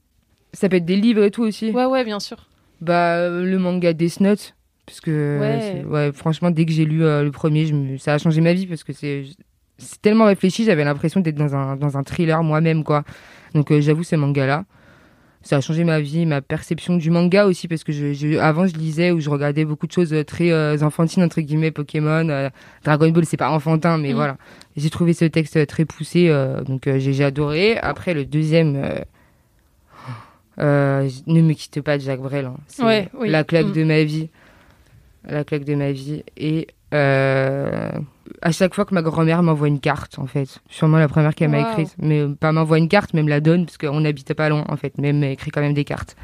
Ça 0.53 0.69
peut 0.69 0.77
être 0.77 0.85
des 0.85 0.97
livres 0.97 1.23
et 1.23 1.31
tout 1.31 1.43
aussi. 1.43 1.71
Ouais, 1.71 1.85
ouais, 1.87 2.05
bien 2.05 2.21
sûr. 2.21 2.49
Bah, 2.81 3.17
euh, 3.17 3.45
le 3.45 3.59
manga 3.59 3.93
Death 3.93 4.21
Note. 4.21 4.55
Parce 4.87 5.01
que, 5.01 5.39
Ouais. 5.41 5.59
c'est- 5.61 5.85
ouais, 5.85 6.11
franchement, 6.13 6.51
dès 6.51 6.65
que 6.67 6.73
j'ai 6.73 6.85
lu 6.85 7.05
euh, 7.05 7.23
le 7.23 7.31
premier, 7.31 7.67
je 7.67 7.75
me- 7.75 7.97
ça 7.99 8.15
a 8.15 8.19
changé 8.19 8.41
ma 8.41 8.53
vie 8.53 8.67
parce 8.67 8.83
que 8.83 8.93
c'est 8.93 9.25
tellement 10.03 10.25
réfléchi, 10.25 10.65
j'avais 10.65 10.83
l'impression 10.85 11.21
d'être 11.21 11.37
dans 11.37 11.55
un, 11.55 11.77
dans 11.77 11.97
un 11.97 12.03
thriller 12.03 12.43
moi-même, 12.43 12.83
quoi. 12.83 13.05
Donc, 13.55 13.71
euh, 13.71 13.81
j'avoue, 13.81 14.03
ce 14.03 14.17
manga-là, 14.17 14.65
ça 15.43 15.59
a 15.59 15.61
changé 15.61 15.85
ma 15.85 16.01
vie, 16.01 16.27
ma 16.27 16.41
perception 16.43 16.97
du 16.97 17.11
manga 17.11 17.47
aussi, 17.47 17.69
parce 17.69 17.85
que 17.85 17.93
je, 17.93 18.13
je- 18.13 18.37
avant, 18.39 18.67
je 18.67 18.75
lisais 18.77 19.13
ou 19.13 19.21
je 19.21 19.31
regardais 19.31 19.65
beaucoup 19.65 19.87
de 19.87 19.93
choses 19.93 20.13
euh, 20.13 20.25
très 20.25 20.51
euh, 20.51 20.77
enfantines, 20.83 21.23
entre 21.23 21.41
guillemets, 21.41 21.71
Pokémon, 21.71 22.29
euh, 22.29 22.51
Dragon 22.85 23.09
Ball, 23.11 23.25
c'est 23.27 23.37
pas 23.37 23.51
enfantin, 23.51 23.97
mais 23.97 24.13
Mm. 24.13 24.17
voilà. 24.17 24.37
J'ai 24.77 24.91
trouvé 24.91 25.13
ce 25.13 25.25
texte 25.27 25.57
euh, 25.57 25.67
très 25.67 25.85
poussé, 25.85 26.29
euh, 26.29 26.63
donc 26.63 26.89
euh, 26.89 26.99
j'ai 26.99 27.23
adoré. 27.25 27.79
Après, 27.79 28.13
le 28.13 28.25
deuxième. 28.25 28.75
Euh, 30.61 31.09
ne 31.27 31.41
me 31.43 31.53
quitte 31.55 31.81
pas 31.81 31.97
de 31.99 32.03
Jacques 32.03 32.21
Brel. 32.21 32.47
hein. 32.47 32.57
C'est 32.67 32.83
Ouais, 32.85 33.09
oui. 33.19 33.29
la 33.31 33.45
claque 33.45 33.67
Mm. 33.67 33.73
de 33.73 33.85
ma 33.85 34.03
vie. 34.05 34.29
La 35.29 35.45
claque 35.45 35.65
de 35.65 35.75
ma 35.75 35.93
vie. 35.93 36.23
Et 36.37 36.67
euh, 36.95 37.91
à 38.43 38.53
chaque 38.53 38.75
fois 38.75 38.85
que 38.85 38.95
ma 38.95 39.03
grand-mère 39.03 39.43
m'envoie 39.43 39.69
une 39.69 39.81
carte, 39.81 40.19
en 40.19 40.27
fait. 40.27 40.61
Sûrement 40.69 40.99
la 40.99 41.09
première 41.09 41.35
qu'elle 41.35 41.51
m'a 41.51 41.61
écrite. 41.61 41.95
Mais 41.99 42.27
pas 42.39 42.53
m'envoie 42.53 42.79
une 42.79 42.89
carte, 42.89 43.13
mais 43.15 43.23
me 43.23 43.29
la 43.29 43.41
donne, 43.41 43.65
parce 43.67 43.79
qu'on 43.79 44.01
n'habitait 44.01 44.35
pas 44.35 44.49
loin, 44.49 44.65
en 44.69 44.77
fait. 44.77 44.95
Mais 44.99 45.09
elle 45.09 45.17
m'a 45.17 45.29
écrit 45.29 45.51
quand 45.51 45.61
même 45.61 45.75
des 45.75 45.85
cartes. 45.85 46.17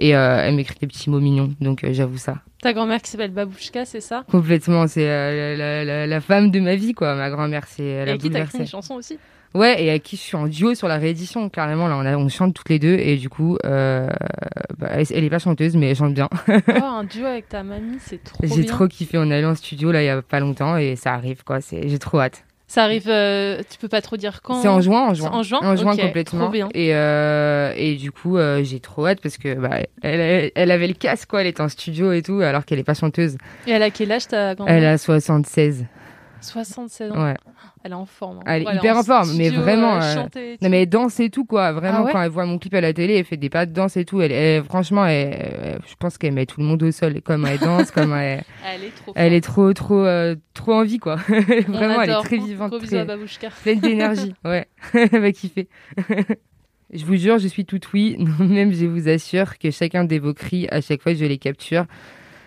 Et 0.00 0.14
euh, 0.14 0.38
elle 0.44 0.54
m'écrit 0.54 0.76
des 0.80 0.86
petits 0.86 1.10
mots 1.10 1.18
mignons, 1.18 1.52
donc 1.60 1.84
j'avoue 1.90 2.18
ça. 2.18 2.36
Ta 2.62 2.72
grand-mère 2.72 3.02
qui 3.02 3.10
s'appelle 3.10 3.32
Babouchka, 3.32 3.84
c'est 3.84 4.00
ça? 4.00 4.24
Complètement, 4.30 4.86
c'est 4.86 5.04
la, 5.06 5.84
la- 5.84 6.06
la 6.06 6.20
femme 6.20 6.52
de 6.52 6.60
ma 6.60 6.76
vie, 6.76 6.92
quoi. 6.94 7.16
Ma 7.16 7.30
grand-mère, 7.30 7.66
c'est 7.66 7.84
elle 7.84 8.08
Et 8.10 8.18
qui 8.18 8.30
t'as 8.30 8.44
écrit 8.44 8.58
une 8.58 8.66
chanson 8.66 8.94
aussi? 8.94 9.18
Ouais, 9.54 9.82
et 9.82 9.90
à 9.90 9.98
qui 9.98 10.16
je 10.16 10.20
suis 10.20 10.36
en 10.36 10.46
duo 10.46 10.74
sur 10.74 10.88
la 10.88 10.96
réédition, 10.98 11.48
carrément. 11.48 11.88
Là, 11.88 11.96
on, 11.96 12.04
a, 12.06 12.16
on 12.16 12.28
chante 12.28 12.54
toutes 12.54 12.68
les 12.68 12.78
deux, 12.78 12.94
et 12.98 13.16
du 13.16 13.28
coup, 13.28 13.56
euh, 13.64 14.08
bah, 14.78 14.88
elle, 14.92 15.06
elle 15.14 15.24
est 15.24 15.30
pas 15.30 15.38
chanteuse, 15.38 15.74
mais 15.76 15.90
elle 15.90 15.96
chante 15.96 16.14
bien. 16.14 16.28
Oh, 16.48 16.52
un 16.82 17.04
duo 17.04 17.24
avec 17.26 17.48
ta 17.48 17.62
mamie, 17.62 17.96
c'est 18.00 18.22
trop 18.22 18.38
J'ai 18.42 18.62
bien. 18.62 18.64
trop 18.72 18.86
kiffé. 18.88 19.16
On 19.18 19.30
est 19.30 19.34
allé 19.34 19.46
en 19.46 19.54
studio 19.54 19.90
là 19.90 20.02
il 20.02 20.06
y 20.06 20.10
a 20.10 20.20
pas 20.22 20.40
longtemps, 20.40 20.76
et 20.76 20.96
ça 20.96 21.14
arrive, 21.14 21.44
quoi. 21.44 21.60
C'est, 21.60 21.88
j'ai 21.88 21.98
trop 21.98 22.20
hâte. 22.20 22.44
Ça 22.70 22.84
arrive, 22.84 23.08
euh, 23.08 23.62
tu 23.70 23.78
peux 23.78 23.88
pas 23.88 24.02
trop 24.02 24.18
dire 24.18 24.42
quand 24.42 24.60
C'est 24.60 24.68
en 24.68 24.82
juin, 24.82 25.06
en 25.08 25.14
juin. 25.14 25.30
En 25.32 25.42
juin? 25.42 25.60
En 25.62 25.74
juin 25.74 25.94
Ok, 25.94 26.02
complètement. 26.02 26.40
trop 26.40 26.50
bien. 26.50 26.68
Et, 26.74 26.94
euh, 26.94 27.72
et 27.74 27.94
du 27.94 28.12
coup, 28.12 28.36
euh, 28.36 28.62
j'ai 28.62 28.78
trop 28.78 29.06
hâte 29.06 29.20
parce 29.22 29.38
que 29.38 29.54
bah, 29.54 29.78
elle, 30.02 30.50
elle 30.54 30.70
avait 30.70 30.86
le 30.86 30.92
casque, 30.92 31.30
quoi. 31.30 31.40
Elle 31.40 31.46
était 31.46 31.62
en 31.62 31.70
studio 31.70 32.12
et 32.12 32.20
tout, 32.20 32.40
alors 32.42 32.66
qu'elle 32.66 32.78
est 32.78 32.84
pas 32.84 32.92
chanteuse. 32.92 33.38
Et 33.66 33.70
elle 33.70 33.82
a 33.82 33.88
quel 33.88 34.12
âge 34.12 34.28
ta 34.28 34.54
grand-mère? 34.54 34.74
Elle 34.74 34.84
a 34.84 34.98
76. 34.98 35.86
76 36.40 37.10
ans. 37.12 37.24
Ouais. 37.24 37.34
Elle 37.84 37.92
est 37.92 37.94
en 37.94 38.06
forme. 38.06 38.38
hein. 38.38 38.42
Elle 38.46 38.62
est 38.68 38.74
hyper 38.76 38.96
en 38.96 39.02
forme, 39.02 39.32
mais 39.36 39.50
vraiment, 39.50 39.96
euh, 39.96 40.00
euh, 40.00 40.14
chanter 40.14 40.58
Non 40.62 40.68
mais 40.68 40.82
elle 40.82 40.88
danse 40.88 41.18
et 41.20 41.30
tout 41.30 41.44
quoi, 41.44 41.72
vraiment 41.72 41.98
Ah 41.98 42.04
ouais 42.04 42.12
quand 42.12 42.22
elle 42.22 42.30
voit 42.30 42.44
mon 42.46 42.58
clip 42.58 42.74
à 42.74 42.80
la 42.80 42.92
télé, 42.92 43.14
elle 43.18 43.24
fait 43.24 43.36
des 43.36 43.48
pas 43.50 43.66
de 43.66 43.72
danse 43.72 43.96
et 43.96 44.04
tout. 44.04 44.20
Elle, 44.20 44.32
elle- 44.32 44.64
franchement, 44.64 45.06
elle- 45.06 45.78
je 45.88 45.94
pense 45.98 46.18
qu'elle 46.18 46.32
met 46.32 46.46
tout 46.46 46.60
le 46.60 46.66
monde 46.66 46.82
au 46.82 46.90
sol, 46.92 47.20
comme 47.22 47.46
elle 47.46 47.58
danse, 47.58 47.90
comme 47.90 48.12
elle, 48.14 48.42
Elle 48.66 48.84
est 48.84 48.94
trop 48.96 49.12
elle 49.14 49.32
est 49.32 49.40
trop 49.40 49.72
trop 49.72 50.04
euh, 50.04 50.34
trop 50.54 50.72
en 50.74 50.84
vie 50.84 50.98
quoi. 50.98 51.16
Vraiment, 51.68 52.02
elle 52.02 52.10
est 52.10 52.22
très 52.22 52.36
vivante, 52.38 52.70
Gros 52.70 52.82
à 52.82 52.86
très 52.86 53.04
Babouchka. 53.04 53.48
pleine 53.62 53.80
d'énergie. 53.80 54.34
Ouais, 54.44 54.66
elle 54.94 55.20
va 55.20 55.32
kiffer. 55.32 55.68
je 56.92 57.04
vous 57.04 57.16
jure, 57.16 57.38
je 57.38 57.48
suis 57.48 57.64
toute 57.64 57.92
oui. 57.92 58.16
Même 58.40 58.72
je 58.72 58.86
vous 58.86 59.08
assure 59.08 59.58
que 59.58 59.70
chacun 59.70 60.04
de 60.04 60.16
vos 60.18 60.34
cris, 60.34 60.66
à 60.70 60.80
chaque 60.80 61.02
fois, 61.02 61.14
je 61.14 61.24
les 61.24 61.38
capture. 61.38 61.84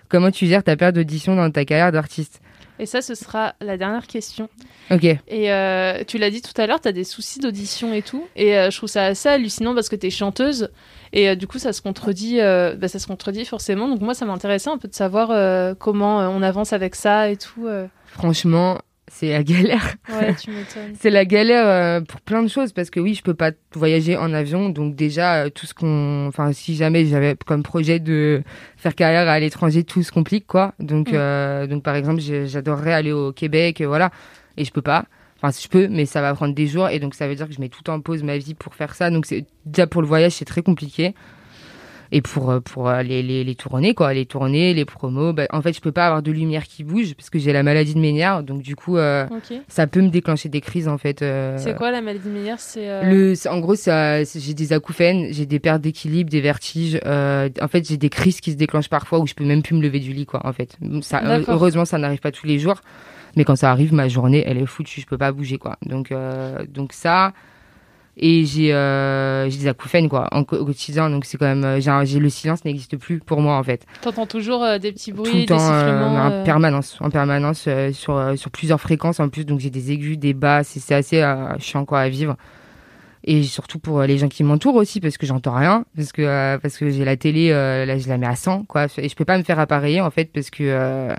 Comment 0.09 0.31
tu 0.31 0.45
gères 0.45 0.63
ta 0.63 0.75
perte 0.75 0.95
d'audition 0.95 1.35
dans 1.35 1.49
ta 1.51 1.63
carrière 1.63 1.91
d'artiste? 1.91 2.41
Et 2.81 2.87
ça, 2.87 3.03
ce 3.03 3.13
sera 3.13 3.53
la 3.61 3.77
dernière 3.77 4.07
question. 4.07 4.49
Ok. 4.89 5.03
Et 5.03 5.51
euh, 5.51 6.03
tu 6.07 6.17
l'as 6.17 6.31
dit 6.31 6.41
tout 6.41 6.59
à 6.59 6.65
l'heure, 6.65 6.81
tu 6.81 6.87
as 6.87 6.91
des 6.91 7.03
soucis 7.03 7.37
d'audition 7.37 7.93
et 7.93 8.01
tout. 8.01 8.25
Et 8.35 8.57
euh, 8.57 8.71
je 8.71 8.77
trouve 8.77 8.89
ça 8.89 9.05
assez 9.05 9.29
hallucinant 9.29 9.75
parce 9.75 9.87
que 9.87 9.95
tu 9.95 10.07
es 10.07 10.09
chanteuse. 10.09 10.71
Et 11.13 11.29
euh, 11.29 11.35
du 11.35 11.45
coup, 11.45 11.59
ça 11.59 11.73
se 11.73 11.81
contredit, 11.83 12.37
bah, 12.39 12.87
ça 12.87 12.97
se 12.97 13.05
contredit 13.05 13.45
forcément. 13.45 13.87
Donc 13.87 14.01
moi, 14.01 14.15
ça 14.15 14.25
m'intéressait 14.25 14.71
un 14.71 14.79
peu 14.79 14.87
de 14.87 14.95
savoir 14.95 15.75
comment 15.77 16.21
on 16.21 16.41
avance 16.41 16.73
avec 16.73 16.95
ça 16.95 17.29
et 17.29 17.37
tout. 17.37 17.67
Franchement, 18.07 18.79
c'est 19.13 19.29
la 19.29 19.43
galère. 19.43 19.95
Ouais, 20.09 20.33
tu 20.41 20.49
m'étonnes. 20.51 20.95
C'est 20.99 21.09
la 21.09 21.25
galère 21.25 21.67
euh, 21.67 22.01
pour 22.01 22.21
plein 22.21 22.41
de 22.41 22.47
choses 22.47 22.71
parce 22.71 22.89
que 22.89 22.99
oui, 22.99 23.13
je 23.13 23.21
peux 23.21 23.33
pas 23.33 23.51
voyager 23.75 24.15
en 24.17 24.33
avion, 24.33 24.69
donc 24.69 24.95
déjà 24.95 25.43
euh, 25.43 25.49
tout 25.49 25.65
ce 25.65 25.73
qu'on, 25.73 26.27
enfin 26.27 26.53
si 26.53 26.75
jamais 26.75 27.05
j'avais 27.05 27.35
comme 27.45 27.61
projet 27.61 27.99
de 27.99 28.41
faire 28.77 28.95
carrière 28.95 29.27
à 29.27 29.39
l'étranger, 29.39 29.83
tout 29.83 30.01
se 30.01 30.11
complique 30.11 30.47
quoi. 30.47 30.73
Donc 30.79 31.09
Mm. 31.11 31.15
euh, 31.15 31.67
donc 31.67 31.83
par 31.83 31.95
exemple, 31.95 32.21
j'adorerais 32.21 32.93
aller 32.93 33.11
au 33.11 33.31
Québec, 33.33 33.81
voilà, 33.81 34.09
et 34.57 34.65
je 34.65 34.71
peux 34.71 34.81
pas. 34.81 35.05
Enfin, 35.43 35.57
je 35.59 35.67
peux, 35.67 35.87
mais 35.87 36.05
ça 36.05 36.21
va 36.21 36.33
prendre 36.35 36.53
des 36.53 36.67
jours 36.67 36.89
et 36.89 36.99
donc 36.99 37.15
ça 37.15 37.27
veut 37.27 37.33
dire 37.35 37.47
que 37.47 37.53
je 37.53 37.59
mets 37.59 37.69
tout 37.69 37.89
en 37.89 37.99
pause 37.99 38.21
ma 38.23 38.37
vie 38.37 38.53
pour 38.53 38.75
faire 38.75 38.93
ça. 38.95 39.09
Donc 39.09 39.25
c'est 39.25 39.45
déjà 39.65 39.87
pour 39.87 40.01
le 40.01 40.07
voyage, 40.07 40.33
c'est 40.33 40.45
très 40.45 40.61
compliqué. 40.61 41.13
Et 42.13 42.21
pour 42.21 42.49
euh, 42.51 42.59
pour 42.59 42.89
euh, 42.89 43.03
les, 43.03 43.23
les 43.23 43.43
les 43.43 43.55
tournées 43.55 43.93
quoi, 43.93 44.13
les 44.13 44.25
tournées, 44.25 44.73
les 44.73 44.83
promos, 44.85 45.31
bah, 45.33 45.47
en 45.51 45.61
fait, 45.61 45.73
je 45.73 45.79
peux 45.81 45.91
pas 45.93 46.07
avoir 46.07 46.21
de 46.21 46.31
lumière 46.31 46.65
qui 46.65 46.83
bouge 46.83 47.13
parce 47.15 47.29
que 47.29 47.39
j'ai 47.39 47.53
la 47.53 47.63
maladie 47.63 47.93
de 47.93 47.99
Ménière, 47.99 48.43
donc 48.43 48.61
du 48.61 48.75
coup 48.75 48.97
euh, 48.97 49.25
ça 49.69 49.87
peut 49.87 50.01
me 50.01 50.09
déclencher 50.09 50.49
des 50.49 50.59
crises 50.61 50.87
en 50.89 50.97
fait. 50.97 51.21
euh, 51.21 51.57
C'est 51.57 51.75
quoi 51.75 51.89
la 51.91 52.01
maladie 52.01 52.27
meilleure 52.29 52.59
C'est 52.59 52.89
euh, 52.89 53.09
le, 53.09 53.35
c'est- 53.35 53.47
en 53.49 53.59
gros, 53.59 53.75
ça, 53.75 54.25
c'est- 54.25 54.39
j'ai 54.41 54.53
des 54.53 54.73
acouphènes, 54.73 55.27
j'ai 55.31 55.45
des 55.45 55.59
pertes 55.59 55.81
d'équilibre, 55.81 56.29
des 56.29 56.41
vertiges. 56.41 56.99
en 57.05 57.67
fait, 57.69 57.87
j'ai 57.87 57.97
des 57.97 58.09
crises 58.09 58.41
qui 58.41 58.51
se 58.51 58.57
déclenchent 58.57 58.89
parfois 58.89 59.19
où 59.19 59.27
je 59.27 59.33
peux 59.33 59.45
même 59.45 59.61
plus 59.63 59.75
me 59.75 59.81
lever 59.81 59.99
du 59.99 60.11
lit, 60.11 60.25
quoi. 60.25 60.45
En 60.45 60.51
fait, 60.53 60.77
ça, 61.01 61.21
heureusement, 61.53 61.85
ça 61.85 61.97
n'arrive 61.97 62.19
pas 62.19 62.31
tous 62.31 62.45
les 62.45 62.59
jours, 62.59 62.81
mais 63.37 63.45
quand 63.45 63.55
ça 63.55 63.71
arrive, 63.71 63.93
ma 63.93 64.09
journée, 64.09 64.43
elle 64.45 64.57
est 64.57 64.65
foutue, 64.65 64.99
je 64.99 65.05
peux 65.07 65.17
pas 65.17 65.31
bouger, 65.31 65.57
quoi. 65.57 65.77
Donc, 65.85 66.11
euh, 66.11 66.65
donc 66.67 66.91
ça. 66.91 67.31
Et 68.17 68.45
j'ai, 68.45 68.73
euh, 68.73 69.49
des 69.49 69.67
acouphènes, 69.67 70.09
quoi, 70.09 70.27
en, 70.31 70.41
au 70.41 70.43
quotidien. 70.43 71.09
Donc 71.09 71.25
c'est 71.25 71.37
quand 71.37 71.45
même, 71.45 71.63
euh, 71.63 72.05
j'ai, 72.05 72.19
le 72.19 72.29
silence 72.29 72.65
n'existe 72.65 72.97
plus 72.97 73.19
pour 73.19 73.41
moi, 73.41 73.57
en 73.57 73.63
fait 73.63 73.85
T'entends 74.01 74.25
toujours 74.25 74.63
euh, 74.63 74.77
des 74.79 74.91
petits 74.91 75.11
bruits, 75.11 75.31
tout 75.31 75.37
le 75.37 75.45
temps 75.45 75.57
des 75.57 75.63
euh, 75.63 75.79
sifflements. 75.79 76.41
en 76.41 76.43
permanence 76.43 76.97
en 76.99 77.09
permanence 77.09 77.67
sur 77.93 78.37
sur 78.37 78.51
plusieurs 78.51 78.81
fréquences 78.81 79.19
en 79.19 79.29
plus 79.29 79.45
donc 79.45 79.59
j'ai 79.59 79.69
des 79.69 79.91
aigus 79.91 80.17
des 80.17 80.33
basses 80.33 80.75
et 80.75 80.79
c'est 80.79 80.95
assez 80.95 81.23
chiant 81.59 81.85
quoi 81.85 81.99
à 82.01 82.09
vivre 82.09 82.35
et 83.23 83.43
surtout 83.43 83.79
pour 83.79 84.01
les 84.01 84.17
gens 84.17 84.27
qui 84.27 84.43
m'entourent 84.43 84.75
aussi 84.75 84.99
parce 84.99 85.17
que 85.17 85.25
j'entends 85.25 85.55
rien 85.55 85.85
parce 85.95 86.11
que 86.11 86.57
parce 86.57 86.77
que 86.77 86.89
j'ai 86.89 87.05
la 87.05 87.17
télé 87.17 87.49
là 87.49 87.97
je 87.97 88.07
la 88.09 88.17
mets 88.17 88.27
à 88.27 88.35
100 88.35 88.65
quoi 88.65 88.87
et 88.97 89.09
je 89.09 89.15
peux 89.15 89.25
pas 89.25 89.37
me 89.37 89.43
faire 89.43 89.59
appareiller 89.59 90.01
en 90.01 90.11
fait 90.11 90.25
parce 90.25 90.49
que 90.49 91.13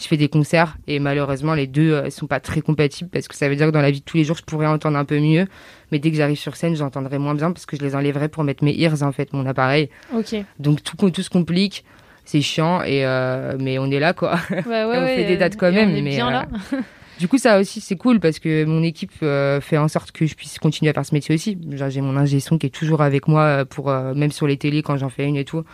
je 0.00 0.08
fais 0.08 0.16
des 0.16 0.28
concerts 0.28 0.76
et 0.86 0.98
malheureusement 0.98 1.54
les 1.54 1.66
deux 1.66 1.92
euh, 1.92 2.10
sont 2.10 2.26
pas 2.26 2.40
très 2.40 2.60
compatibles 2.60 3.10
parce 3.10 3.28
que 3.28 3.36
ça 3.36 3.48
veut 3.48 3.56
dire 3.56 3.66
que 3.66 3.72
dans 3.72 3.82
la 3.82 3.90
vie 3.90 4.00
de 4.00 4.04
tous 4.04 4.16
les 4.16 4.24
jours 4.24 4.36
je 4.36 4.44
pourrais 4.44 4.66
entendre 4.66 4.98
un 4.98 5.04
peu 5.04 5.18
mieux. 5.20 5.46
Mais 5.92 5.98
dès 5.98 6.10
que 6.10 6.16
j'arrive 6.16 6.38
sur 6.38 6.56
scène 6.56 6.76
j'entendrai 6.76 7.18
moins 7.18 7.34
bien 7.34 7.52
parce 7.52 7.66
que 7.66 7.76
je 7.76 7.82
les 7.82 7.94
enlèverai 7.94 8.28
pour 8.28 8.44
mettre 8.44 8.64
mes 8.64 8.74
ears 8.78 9.02
en 9.02 9.12
fait 9.12 9.32
mon 9.32 9.46
appareil. 9.46 9.90
Ok. 10.14 10.34
Donc 10.58 10.82
tout 10.82 11.10
tout 11.10 11.22
se 11.22 11.30
complique 11.30 11.84
c'est 12.24 12.40
chiant 12.42 12.82
et 12.82 13.04
euh, 13.04 13.56
mais 13.58 13.78
on 13.78 13.90
est 13.90 13.98
là 13.98 14.12
quoi. 14.12 14.38
Ouais, 14.50 14.62
on 14.66 14.88
ouais, 14.88 15.16
fait 15.16 15.24
des 15.24 15.36
dates 15.36 15.56
quand 15.56 15.72
même, 15.72 15.90
on 15.90 15.96
est 15.96 16.02
mais, 16.02 16.10
bien 16.10 16.28
euh, 16.28 16.30
là. 16.30 16.48
du 17.18 17.28
coup 17.28 17.38
ça 17.38 17.58
aussi 17.58 17.80
c'est 17.80 17.96
cool 17.96 18.20
parce 18.20 18.38
que 18.38 18.64
mon 18.64 18.82
équipe 18.82 19.12
euh, 19.22 19.60
fait 19.60 19.78
en 19.78 19.88
sorte 19.88 20.12
que 20.12 20.26
je 20.26 20.34
puisse 20.34 20.58
continuer 20.58 20.90
à 20.90 20.94
faire 20.94 21.04
ce 21.04 21.14
métier 21.14 21.34
aussi. 21.34 21.58
J'ai 21.88 22.00
mon 22.00 22.16
ingé 22.16 22.40
son 22.40 22.58
qui 22.58 22.66
est 22.66 22.70
toujours 22.70 23.02
avec 23.02 23.26
moi 23.28 23.64
pour 23.64 23.90
euh, 23.90 24.14
même 24.14 24.32
sur 24.32 24.46
les 24.46 24.56
télés 24.56 24.82
quand 24.82 24.96
j'en 24.96 25.08
fais 25.08 25.26
une 25.26 25.36
et 25.36 25.44
tout 25.44 25.64